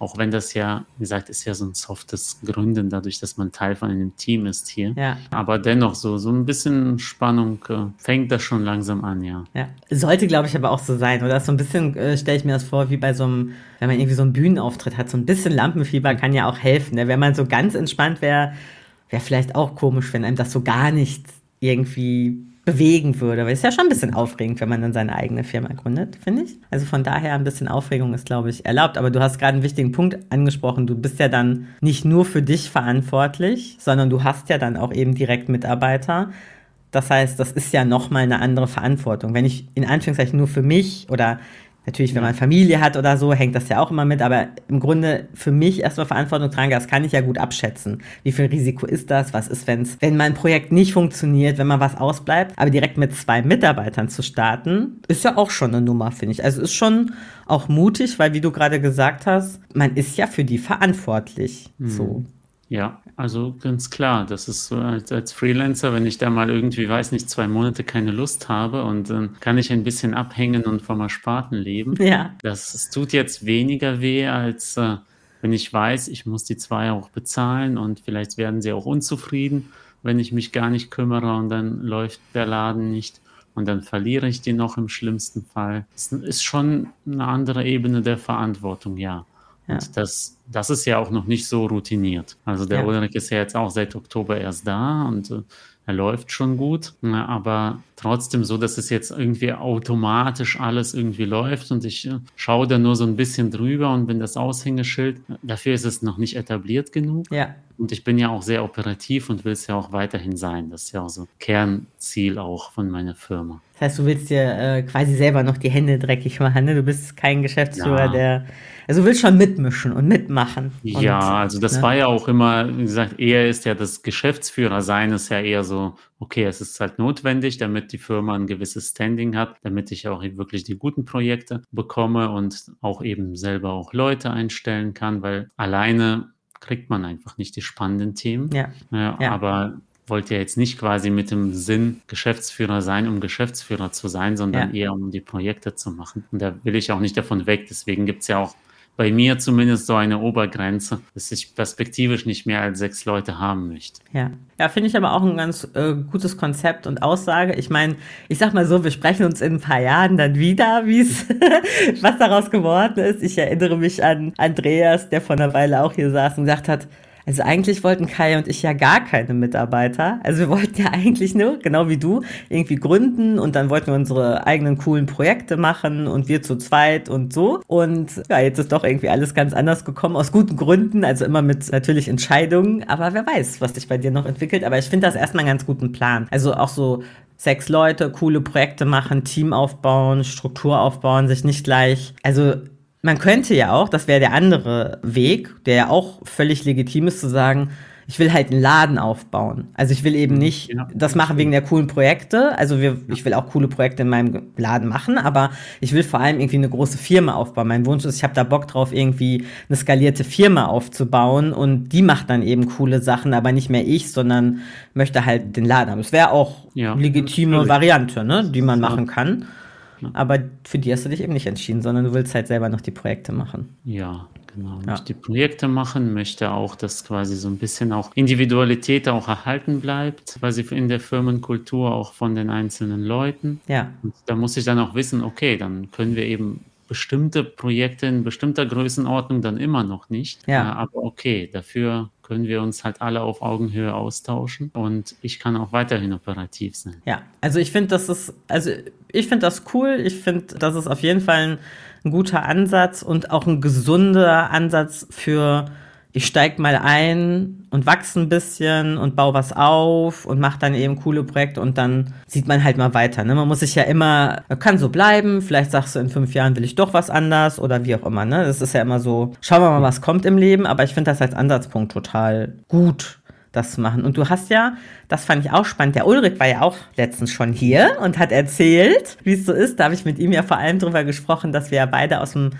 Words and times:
auch 0.00 0.16
wenn 0.16 0.30
das 0.30 0.54
ja, 0.54 0.86
wie 0.96 1.02
gesagt, 1.02 1.28
ist 1.28 1.44
ja 1.44 1.52
so 1.52 1.66
ein 1.66 1.74
softes 1.74 2.40
Gründen, 2.42 2.88
dadurch, 2.88 3.20
dass 3.20 3.36
man 3.36 3.52
Teil 3.52 3.76
von 3.76 3.90
einem 3.90 4.16
Team 4.16 4.46
ist 4.46 4.66
hier. 4.66 4.94
Ja. 4.96 5.18
Aber 5.30 5.58
dennoch, 5.58 5.94
so, 5.94 6.16
so 6.16 6.30
ein 6.30 6.46
bisschen 6.46 6.98
Spannung 6.98 7.58
äh, 7.68 7.84
fängt 7.98 8.32
das 8.32 8.40
schon 8.40 8.64
langsam 8.64 9.04
an, 9.04 9.22
ja. 9.22 9.44
Ja. 9.52 9.68
Sollte, 9.90 10.26
glaube 10.26 10.48
ich, 10.48 10.56
aber 10.56 10.70
auch 10.70 10.78
so 10.78 10.96
sein. 10.96 11.22
Oder 11.22 11.38
so 11.40 11.52
ein 11.52 11.58
bisschen 11.58 11.94
äh, 11.96 12.16
stelle 12.16 12.38
ich 12.38 12.46
mir 12.46 12.54
das 12.54 12.64
vor, 12.64 12.88
wie 12.88 12.96
bei 12.96 13.12
so 13.12 13.24
einem, 13.24 13.52
wenn 13.78 13.88
man 13.88 13.98
irgendwie 13.98 14.14
so 14.14 14.22
einen 14.22 14.32
Bühnenauftritt 14.32 14.96
hat, 14.96 15.10
so 15.10 15.18
ein 15.18 15.26
bisschen 15.26 15.52
Lampenfieber 15.52 16.14
kann 16.14 16.32
ja 16.32 16.48
auch 16.48 16.56
helfen. 16.56 16.94
Ne? 16.94 17.06
Wenn 17.06 17.20
man 17.20 17.34
so 17.34 17.44
ganz 17.44 17.74
entspannt 17.74 18.22
wäre, 18.22 18.54
wäre 19.10 19.22
vielleicht 19.22 19.54
auch 19.54 19.74
komisch, 19.74 20.14
wenn 20.14 20.24
einem 20.24 20.36
das 20.36 20.50
so 20.50 20.62
gar 20.62 20.92
nicht 20.92 21.26
irgendwie 21.58 22.49
bewegen 22.64 23.20
würde. 23.20 23.44
Weil 23.44 23.52
es 23.52 23.60
ist 23.60 23.64
ja 23.64 23.72
schon 23.72 23.86
ein 23.86 23.88
bisschen 23.88 24.14
aufregend, 24.14 24.60
wenn 24.60 24.68
man 24.68 24.82
dann 24.82 24.92
seine 24.92 25.14
eigene 25.16 25.44
Firma 25.44 25.68
gründet, 25.68 26.16
finde 26.22 26.42
ich. 26.42 26.56
Also 26.70 26.86
von 26.86 27.02
daher 27.02 27.34
ein 27.34 27.44
bisschen 27.44 27.68
Aufregung 27.68 28.14
ist, 28.14 28.26
glaube 28.26 28.50
ich, 28.50 28.66
erlaubt. 28.66 28.98
Aber 28.98 29.10
du 29.10 29.20
hast 29.20 29.38
gerade 29.38 29.54
einen 29.54 29.62
wichtigen 29.62 29.92
Punkt 29.92 30.18
angesprochen. 30.30 30.86
Du 30.86 30.94
bist 30.94 31.18
ja 31.18 31.28
dann 31.28 31.68
nicht 31.80 32.04
nur 32.04 32.24
für 32.24 32.42
dich 32.42 32.70
verantwortlich, 32.70 33.76
sondern 33.80 34.10
du 34.10 34.24
hast 34.24 34.48
ja 34.48 34.58
dann 34.58 34.76
auch 34.76 34.92
eben 34.92 35.14
direkt 35.14 35.48
Mitarbeiter. 35.48 36.30
Das 36.90 37.08
heißt, 37.08 37.38
das 37.38 37.52
ist 37.52 37.72
ja 37.72 37.84
nochmal 37.84 38.24
eine 38.24 38.40
andere 38.40 38.66
Verantwortung. 38.66 39.32
Wenn 39.32 39.44
ich 39.44 39.68
in 39.74 39.84
Anführungszeichen 39.84 40.36
nur 40.36 40.48
für 40.48 40.62
mich 40.62 41.06
oder 41.08 41.38
Natürlich, 41.86 42.14
wenn 42.14 42.22
man 42.22 42.34
Familie 42.34 42.80
hat 42.80 42.96
oder 42.96 43.16
so, 43.16 43.32
hängt 43.32 43.54
das 43.54 43.68
ja 43.68 43.80
auch 43.80 43.90
immer 43.90 44.04
mit, 44.04 44.20
aber 44.20 44.48
im 44.68 44.80
Grunde 44.80 45.28
für 45.32 45.50
mich 45.50 45.80
erstmal 45.80 46.06
Verantwortung 46.06 46.50
tragen, 46.50 46.70
das 46.70 46.86
kann 46.86 47.04
ich 47.04 47.12
ja 47.12 47.22
gut 47.22 47.38
abschätzen. 47.38 48.02
Wie 48.22 48.32
viel 48.32 48.46
Risiko 48.46 48.86
ist 48.86 49.10
das? 49.10 49.32
Was 49.32 49.48
ist, 49.48 49.66
wenn's, 49.66 49.96
wenn 50.00 50.16
mein 50.16 50.34
Projekt 50.34 50.72
nicht 50.72 50.92
funktioniert, 50.92 51.56
wenn 51.58 51.66
mal 51.66 51.80
was 51.80 51.96
ausbleibt? 51.96 52.52
Aber 52.58 52.70
direkt 52.70 52.98
mit 52.98 53.14
zwei 53.16 53.42
Mitarbeitern 53.42 54.08
zu 54.08 54.22
starten, 54.22 55.00
ist 55.08 55.24
ja 55.24 55.36
auch 55.36 55.50
schon 55.50 55.74
eine 55.74 55.80
Nummer, 55.80 56.12
finde 56.12 56.32
ich. 56.32 56.44
Also 56.44 56.60
ist 56.60 56.74
schon 56.74 57.12
auch 57.46 57.68
mutig, 57.68 58.18
weil 58.18 58.34
wie 58.34 58.40
du 58.40 58.50
gerade 58.50 58.80
gesagt 58.80 59.26
hast, 59.26 59.60
man 59.74 59.96
ist 59.96 60.18
ja 60.18 60.26
für 60.26 60.44
die 60.44 60.58
verantwortlich. 60.58 61.70
Mhm. 61.78 61.88
So. 61.88 62.24
Ja, 62.70 63.02
also 63.16 63.56
ganz 63.60 63.90
klar, 63.90 64.24
das 64.24 64.46
ist 64.46 64.68
so 64.68 64.76
als, 64.76 65.10
als 65.10 65.32
Freelancer, 65.32 65.92
wenn 65.92 66.06
ich 66.06 66.18
da 66.18 66.30
mal 66.30 66.48
irgendwie, 66.48 66.88
weiß 66.88 67.10
nicht, 67.10 67.28
zwei 67.28 67.48
Monate 67.48 67.82
keine 67.82 68.12
Lust 68.12 68.48
habe 68.48 68.84
und 68.84 69.10
dann 69.10 69.40
kann 69.40 69.58
ich 69.58 69.72
ein 69.72 69.82
bisschen 69.82 70.14
abhängen 70.14 70.62
und 70.62 70.80
vom 70.80 71.00
Ersparten 71.00 71.58
leben. 71.58 71.96
Ja. 71.98 72.32
Das, 72.42 72.70
das 72.70 72.90
tut 72.90 73.12
jetzt 73.12 73.44
weniger 73.44 74.00
weh, 74.00 74.28
als 74.28 74.76
äh, 74.76 74.98
wenn 75.42 75.52
ich 75.52 75.72
weiß, 75.72 76.06
ich 76.06 76.26
muss 76.26 76.44
die 76.44 76.56
zwei 76.56 76.92
auch 76.92 77.08
bezahlen 77.08 77.76
und 77.76 77.98
vielleicht 77.98 78.38
werden 78.38 78.62
sie 78.62 78.72
auch 78.72 78.86
unzufrieden, 78.86 79.72
wenn 80.04 80.20
ich 80.20 80.30
mich 80.30 80.52
gar 80.52 80.70
nicht 80.70 80.92
kümmere 80.92 81.34
und 81.34 81.48
dann 81.48 81.82
läuft 81.82 82.20
der 82.34 82.46
Laden 82.46 82.92
nicht 82.92 83.20
und 83.56 83.66
dann 83.66 83.82
verliere 83.82 84.28
ich 84.28 84.42
die 84.42 84.52
noch 84.52 84.76
im 84.76 84.88
schlimmsten 84.88 85.44
Fall. 85.44 85.86
Es 85.96 86.12
ist 86.12 86.44
schon 86.44 86.90
eine 87.04 87.26
andere 87.26 87.64
Ebene 87.64 88.00
der 88.00 88.16
Verantwortung, 88.16 88.96
ja. 88.96 89.26
Ja. 89.70 89.74
Und 89.74 89.96
das, 89.96 90.36
das 90.50 90.70
ist 90.70 90.84
ja 90.84 90.98
auch 90.98 91.10
noch 91.10 91.26
nicht 91.26 91.46
so 91.46 91.66
routiniert. 91.66 92.36
Also 92.44 92.64
der 92.64 92.80
ja. 92.80 92.86
Ulrich 92.86 93.14
ist 93.14 93.30
ja 93.30 93.38
jetzt 93.38 93.56
auch 93.56 93.70
seit 93.70 93.94
Oktober 93.94 94.38
erst 94.38 94.66
da 94.66 95.04
und 95.04 95.30
äh, 95.30 95.42
er 95.86 95.94
läuft 95.94 96.30
schon 96.30 96.56
gut, 96.56 96.92
aber 97.02 97.82
trotzdem 97.96 98.44
so, 98.44 98.56
dass 98.58 98.78
es 98.78 98.90
jetzt 98.90 99.10
irgendwie 99.10 99.52
automatisch 99.52 100.60
alles 100.60 100.94
irgendwie 100.94 101.24
läuft 101.24 101.72
und 101.72 101.84
ich 101.84 102.06
äh, 102.06 102.20
schaue 102.36 102.68
da 102.68 102.78
nur 102.78 102.94
so 102.94 103.04
ein 103.04 103.16
bisschen 103.16 103.50
drüber 103.50 103.92
und 103.92 104.06
bin 104.06 104.20
das 104.20 104.36
Aushängeschild, 104.36 105.20
dafür 105.42 105.74
ist 105.74 105.84
es 105.84 106.02
noch 106.02 106.16
nicht 106.16 106.36
etabliert 106.36 106.92
genug. 106.92 107.26
Ja. 107.32 107.56
Und 107.76 107.90
ich 107.90 108.04
bin 108.04 108.18
ja 108.18 108.28
auch 108.28 108.42
sehr 108.42 108.62
operativ 108.62 109.30
und 109.30 109.44
will 109.44 109.52
es 109.52 109.66
ja 109.66 109.74
auch 109.74 109.90
weiterhin 109.90 110.36
sein. 110.36 110.70
Das 110.70 110.84
ist 110.84 110.92
ja 110.92 111.00
auch 111.00 111.08
so 111.08 111.26
Kernziel 111.40 112.38
auch 112.38 112.70
von 112.70 112.88
meiner 112.88 113.14
Firma. 113.14 113.60
Das 113.80 113.92
heißt, 113.92 113.98
du 114.00 114.04
willst 114.04 114.28
dir 114.28 114.58
äh, 114.58 114.82
quasi 114.82 115.14
selber 115.14 115.42
noch 115.42 115.56
die 115.56 115.70
Hände 115.70 115.98
dreckig 115.98 116.38
machen. 116.38 116.66
Ne? 116.66 116.74
Du 116.74 116.82
bist 116.82 117.16
kein 117.16 117.40
Geschäftsführer, 117.40 118.06
ja. 118.06 118.12
der. 118.12 118.46
Also 118.86 119.00
du 119.00 119.06
willst 119.06 119.22
schon 119.22 119.38
mitmischen 119.38 119.92
und 119.92 120.06
mitmachen. 120.06 120.72
Und, 120.82 121.00
ja, 121.00 121.18
also 121.18 121.58
das 121.58 121.76
ne? 121.76 121.82
war 121.82 121.94
ja 121.94 122.06
auch 122.06 122.28
immer, 122.28 122.76
wie 122.76 122.82
gesagt, 122.82 123.18
eher 123.18 123.48
ist 123.48 123.64
ja 123.64 123.74
das 123.74 124.02
Geschäftsführer 124.02 124.82
sein, 124.82 125.12
ist 125.12 125.30
ja 125.30 125.40
eher 125.40 125.64
so, 125.64 125.94
okay, 126.18 126.44
es 126.44 126.60
ist 126.60 126.78
halt 126.78 126.98
notwendig, 126.98 127.56
damit 127.56 127.92
die 127.92 127.98
Firma 127.98 128.34
ein 128.34 128.46
gewisses 128.46 128.90
Standing 128.90 129.34
hat, 129.34 129.56
damit 129.62 129.90
ich 129.92 130.08
auch 130.08 130.22
wirklich 130.22 130.64
die 130.64 130.76
guten 130.76 131.06
Projekte 131.06 131.62
bekomme 131.70 132.30
und 132.30 132.72
auch 132.82 133.02
eben 133.02 133.34
selber 133.34 133.72
auch 133.72 133.94
Leute 133.94 134.30
einstellen 134.30 134.92
kann, 134.92 135.22
weil 135.22 135.50
alleine 135.56 136.32
kriegt 136.60 136.90
man 136.90 137.06
einfach 137.06 137.38
nicht 137.38 137.56
die 137.56 137.62
spannenden 137.62 138.14
Themen. 138.14 138.50
Ja. 138.52 138.70
ja. 138.92 139.16
Aber 139.30 139.80
wollte 140.10 140.34
ja 140.34 140.40
jetzt 140.40 140.56
nicht 140.56 140.78
quasi 140.78 141.10
mit 141.10 141.30
dem 141.30 141.54
Sinn 141.54 142.02
Geschäftsführer 142.06 142.82
sein, 142.82 143.08
um 143.08 143.20
Geschäftsführer 143.20 143.92
zu 143.92 144.08
sein, 144.08 144.36
sondern 144.36 144.74
ja. 144.74 144.82
eher 144.82 144.92
um 144.92 145.10
die 145.10 145.20
Projekte 145.20 145.74
zu 145.74 145.90
machen. 145.90 146.24
Und 146.32 146.42
da 146.42 146.54
will 146.62 146.76
ich 146.76 146.92
auch 146.92 147.00
nicht 147.00 147.16
davon 147.16 147.46
weg. 147.46 147.66
Deswegen 147.68 148.06
gibt 148.06 148.22
es 148.22 148.28
ja 148.28 148.38
auch 148.38 148.54
bei 149.00 149.10
mir 149.10 149.38
zumindest 149.38 149.86
so 149.86 149.94
eine 149.94 150.18
Obergrenze, 150.18 151.00
dass 151.14 151.32
ich 151.32 151.54
perspektivisch 151.54 152.26
nicht 152.26 152.44
mehr 152.44 152.60
als 152.60 152.80
sechs 152.80 153.06
Leute 153.06 153.38
haben 153.38 153.68
möchte. 153.68 154.00
Ja, 154.12 154.30
ja 154.58 154.68
finde 154.68 154.88
ich 154.88 154.96
aber 154.96 155.14
auch 155.14 155.22
ein 155.22 155.38
ganz 155.38 155.66
äh, 155.72 155.94
gutes 155.94 156.36
Konzept 156.36 156.86
und 156.86 157.02
Aussage. 157.02 157.54
Ich 157.54 157.70
meine, 157.70 157.96
ich 158.28 158.36
sag 158.36 158.52
mal 158.52 158.66
so, 158.66 158.84
wir 158.84 158.90
sprechen 158.90 159.24
uns 159.24 159.40
in 159.40 159.54
ein 159.54 159.60
paar 159.60 159.80
Jahren 159.80 160.18
dann 160.18 160.34
wieder, 160.34 160.82
wie 160.84 161.00
es 161.00 161.26
was 162.02 162.18
daraus 162.18 162.50
geworden 162.50 163.02
ist. 163.02 163.22
Ich 163.22 163.38
erinnere 163.38 163.78
mich 163.78 164.04
an 164.04 164.34
Andreas, 164.36 165.08
der 165.08 165.22
vor 165.22 165.34
einer 165.34 165.54
Weile 165.54 165.82
auch 165.82 165.94
hier 165.94 166.10
saß 166.10 166.36
und 166.36 166.44
gesagt 166.44 166.68
hat, 166.68 166.86
Also 167.26 167.42
eigentlich 167.42 167.84
wollten 167.84 168.06
Kai 168.06 168.36
und 168.36 168.48
ich 168.48 168.62
ja 168.62 168.72
gar 168.72 169.04
keine 169.04 169.34
Mitarbeiter. 169.34 170.20
Also 170.22 170.40
wir 170.40 170.48
wollten 170.48 170.82
ja 170.82 170.90
eigentlich 170.92 171.34
nur, 171.34 171.58
genau 171.58 171.88
wie 171.88 171.96
du, 171.96 172.22
irgendwie 172.48 172.76
gründen 172.76 173.38
und 173.38 173.54
dann 173.54 173.70
wollten 173.70 173.88
wir 173.88 173.94
unsere 173.94 174.46
eigenen 174.46 174.78
coolen 174.78 175.06
Projekte 175.06 175.56
machen 175.56 176.06
und 176.06 176.28
wir 176.28 176.42
zu 176.42 176.56
zweit 176.56 177.08
und 177.08 177.32
so. 177.32 177.60
Und 177.66 178.22
ja, 178.28 178.40
jetzt 178.40 178.58
ist 178.58 178.72
doch 178.72 178.84
irgendwie 178.84 179.08
alles 179.08 179.34
ganz 179.34 179.52
anders 179.52 179.84
gekommen, 179.84 180.16
aus 180.16 180.32
guten 180.32 180.56
Gründen, 180.56 181.04
also 181.04 181.24
immer 181.24 181.42
mit 181.42 181.70
natürlich 181.70 182.08
Entscheidungen. 182.08 182.88
Aber 182.88 183.12
wer 183.14 183.26
weiß, 183.26 183.60
was 183.60 183.74
sich 183.74 183.88
bei 183.88 183.98
dir 183.98 184.10
noch 184.10 184.26
entwickelt. 184.26 184.64
Aber 184.64 184.78
ich 184.78 184.86
finde 184.86 185.06
das 185.06 185.14
erstmal 185.14 185.44
einen 185.44 185.52
ganz 185.52 185.66
guten 185.66 185.92
Plan. 185.92 186.26
Also 186.30 186.54
auch 186.54 186.68
so 186.68 187.02
sechs 187.36 187.68
Leute, 187.70 188.10
coole 188.10 188.42
Projekte 188.42 188.84
machen, 188.84 189.24
Team 189.24 189.54
aufbauen, 189.54 190.24
Struktur 190.24 190.78
aufbauen, 190.80 191.26
sich 191.26 191.42
nicht 191.42 191.64
gleich, 191.64 192.14
also 192.22 192.54
man 193.02 193.18
könnte 193.18 193.54
ja 193.54 193.72
auch, 193.72 193.88
das 193.88 194.08
wäre 194.08 194.20
der 194.20 194.32
andere 194.32 194.98
Weg, 195.02 195.64
der 195.64 195.74
ja 195.74 195.88
auch 195.88 196.20
völlig 196.24 196.64
legitim 196.64 197.06
ist, 197.06 197.20
zu 197.20 197.28
sagen, 197.28 197.70
ich 198.10 198.18
will 198.18 198.32
halt 198.32 198.50
einen 198.50 198.60
Laden 198.60 198.98
aufbauen. 198.98 199.68
Also 199.74 199.92
ich 199.92 200.02
will 200.02 200.16
eben 200.16 200.34
mhm. 200.34 200.40
nicht 200.40 200.74
ja, 200.74 200.88
das 200.92 201.14
machen 201.14 201.36
wegen 201.36 201.52
der 201.52 201.62
coolen 201.62 201.86
Projekte. 201.86 202.58
Also 202.58 202.80
wir, 202.80 202.96
ich 203.06 203.24
will 203.24 203.34
auch 203.34 203.46
coole 203.46 203.68
Projekte 203.68 204.02
in 204.02 204.08
meinem 204.08 204.48
Laden 204.56 204.88
machen, 204.88 205.16
aber 205.16 205.50
ich 205.80 205.92
will 205.92 206.02
vor 206.02 206.18
allem 206.18 206.40
irgendwie 206.40 206.56
eine 206.56 206.68
große 206.68 206.98
Firma 206.98 207.34
aufbauen. 207.34 207.68
Mein 207.68 207.86
Wunsch 207.86 208.04
ist, 208.04 208.16
ich 208.16 208.24
habe 208.24 208.34
da 208.34 208.42
Bock 208.42 208.66
drauf, 208.66 208.92
irgendwie 208.92 209.44
eine 209.68 209.76
skalierte 209.76 210.24
Firma 210.24 210.66
aufzubauen 210.66 211.52
und 211.52 211.90
die 211.90 212.02
macht 212.02 212.28
dann 212.30 212.42
eben 212.42 212.68
coole 212.68 213.00
Sachen, 213.00 213.32
aber 213.32 213.52
nicht 213.52 213.70
mehr 213.70 213.86
ich, 213.86 214.10
sondern 214.10 214.58
möchte 214.92 215.24
halt 215.24 215.56
den 215.56 215.64
Laden 215.64 215.92
haben. 215.92 216.02
Das 216.02 216.10
wäre 216.10 216.32
auch 216.32 216.66
ja, 216.74 216.94
legitime. 216.94 217.68
Variante, 217.68 218.24
ne, 218.24 218.50
die 218.50 218.62
man 218.62 218.80
machen 218.80 219.06
kann. 219.06 219.46
Aber 220.12 220.38
für 220.64 220.78
die 220.78 220.92
hast 220.92 221.04
du 221.04 221.08
dich 221.08 221.22
eben 221.22 221.32
nicht 221.32 221.46
entschieden, 221.46 221.82
sondern 221.82 222.04
du 222.04 222.14
willst 222.14 222.34
halt 222.34 222.46
selber 222.46 222.68
noch 222.68 222.80
die 222.80 222.90
Projekte 222.90 223.32
machen. 223.32 223.76
Ja, 223.84 224.26
genau. 224.54 224.80
Ja. 224.80 224.86
möchte 224.86 225.06
die 225.06 225.14
Projekte 225.14 225.68
machen, 225.68 226.14
möchte 226.14 226.50
auch, 226.50 226.76
dass 226.76 227.04
quasi 227.04 227.36
so 227.36 227.48
ein 227.48 227.58
bisschen 227.58 227.92
auch 227.92 228.10
Individualität 228.14 229.08
auch 229.08 229.28
erhalten 229.28 229.80
bleibt, 229.80 230.38
quasi 230.40 230.62
in 230.62 230.88
der 230.88 231.00
Firmenkultur 231.00 231.92
auch 231.92 232.12
von 232.12 232.34
den 232.34 232.50
einzelnen 232.50 233.04
Leuten. 233.04 233.60
Ja. 233.68 233.90
Und 234.02 234.14
da 234.26 234.34
muss 234.34 234.56
ich 234.56 234.64
dann 234.64 234.78
auch 234.78 234.94
wissen, 234.94 235.22
okay, 235.22 235.56
dann 235.56 235.90
können 235.90 236.16
wir 236.16 236.24
eben 236.24 236.64
bestimmte 236.90 237.44
Projekte 237.44 238.06
in 238.06 238.24
bestimmter 238.24 238.66
Größenordnung 238.66 239.42
dann 239.42 239.58
immer 239.58 239.84
noch 239.84 240.10
nicht. 240.10 240.40
Ja. 240.48 240.72
aber 240.72 241.04
okay, 241.04 241.48
dafür 241.52 242.10
können 242.24 242.48
wir 242.48 242.62
uns 242.62 242.82
halt 242.82 243.00
alle 243.00 243.20
auf 243.22 243.42
Augenhöhe 243.42 243.94
austauschen 243.94 244.72
und 244.74 245.14
ich 245.22 245.38
kann 245.38 245.56
auch 245.56 245.70
weiterhin 245.70 246.12
operativ 246.12 246.74
sein. 246.74 246.96
Ja, 247.06 247.22
also 247.40 247.60
ich 247.60 247.70
finde, 247.70 247.90
das 247.90 248.08
ist, 248.08 248.34
also 248.48 248.72
ich 249.06 249.28
finde 249.28 249.46
das 249.46 249.62
cool. 249.72 250.00
Ich 250.04 250.16
finde, 250.16 250.56
das 250.56 250.74
ist 250.74 250.88
auf 250.88 251.00
jeden 251.02 251.20
Fall 251.20 251.36
ein, 251.52 251.58
ein 252.04 252.10
guter 252.10 252.42
Ansatz 252.42 253.02
und 253.02 253.30
auch 253.30 253.46
ein 253.46 253.60
gesunder 253.60 254.50
Ansatz 254.50 255.06
für 255.10 255.66
ich 256.12 256.26
steig 256.26 256.58
mal 256.58 256.76
ein 256.76 257.66
und 257.70 257.86
wachse 257.86 258.20
ein 258.20 258.28
bisschen 258.28 258.98
und 258.98 259.14
baue 259.14 259.32
was 259.32 259.52
auf 259.52 260.26
und 260.26 260.40
mache 260.40 260.58
dann 260.58 260.74
eben 260.74 260.96
coole 260.96 261.22
Projekte 261.22 261.60
und 261.60 261.78
dann 261.78 262.12
sieht 262.26 262.48
man 262.48 262.64
halt 262.64 262.76
mal 262.76 262.94
weiter. 262.94 263.22
Ne? 263.24 263.34
Man 263.34 263.46
muss 263.46 263.60
sich 263.60 263.76
ja 263.76 263.84
immer, 263.84 264.42
kann 264.58 264.78
so 264.78 264.88
bleiben, 264.88 265.40
vielleicht 265.40 265.70
sagst 265.70 265.94
du 265.94 266.00
in 266.00 266.08
fünf 266.08 266.34
Jahren 266.34 266.56
will 266.56 266.64
ich 266.64 266.74
doch 266.74 266.92
was 266.92 267.10
anders 267.10 267.60
oder 267.60 267.84
wie 267.84 267.94
auch 267.94 268.04
immer. 268.04 268.24
Ne? 268.24 268.44
Das 268.44 268.60
ist 268.60 268.72
ja 268.72 268.82
immer 268.82 268.98
so, 268.98 269.34
schauen 269.40 269.62
wir 269.62 269.70
mal, 269.70 269.82
was 269.82 270.00
kommt 270.00 270.26
im 270.26 270.36
Leben, 270.36 270.66
aber 270.66 270.82
ich 270.82 270.94
finde 270.94 271.12
das 271.12 271.22
als 271.22 271.34
Ansatzpunkt 271.34 271.92
total 271.92 272.54
gut 272.68 273.20
das 273.52 273.72
zu 273.72 273.80
machen. 273.80 274.04
Und 274.04 274.16
du 274.16 274.28
hast 274.28 274.50
ja, 274.50 274.74
das 275.08 275.24
fand 275.24 275.44
ich 275.44 275.50
auch 275.50 275.64
spannend, 275.64 275.96
der 275.96 276.06
Ulrich 276.06 276.38
war 276.38 276.46
ja 276.46 276.60
auch 276.60 276.76
letztens 276.96 277.32
schon 277.32 277.52
hier 277.52 277.98
und 278.00 278.18
hat 278.18 278.32
erzählt, 278.32 279.16
wie 279.24 279.34
es 279.34 279.46
so 279.46 279.52
ist. 279.52 279.80
Da 279.80 279.84
habe 279.84 279.94
ich 279.94 280.04
mit 280.04 280.18
ihm 280.18 280.32
ja 280.32 280.42
vor 280.42 280.56
allem 280.56 280.78
drüber 280.78 281.04
gesprochen, 281.04 281.52
dass 281.52 281.70
wir 281.70 281.78
ja 281.78 281.86
beide 281.86 282.20
aus 282.20 282.32
dem 282.32 282.50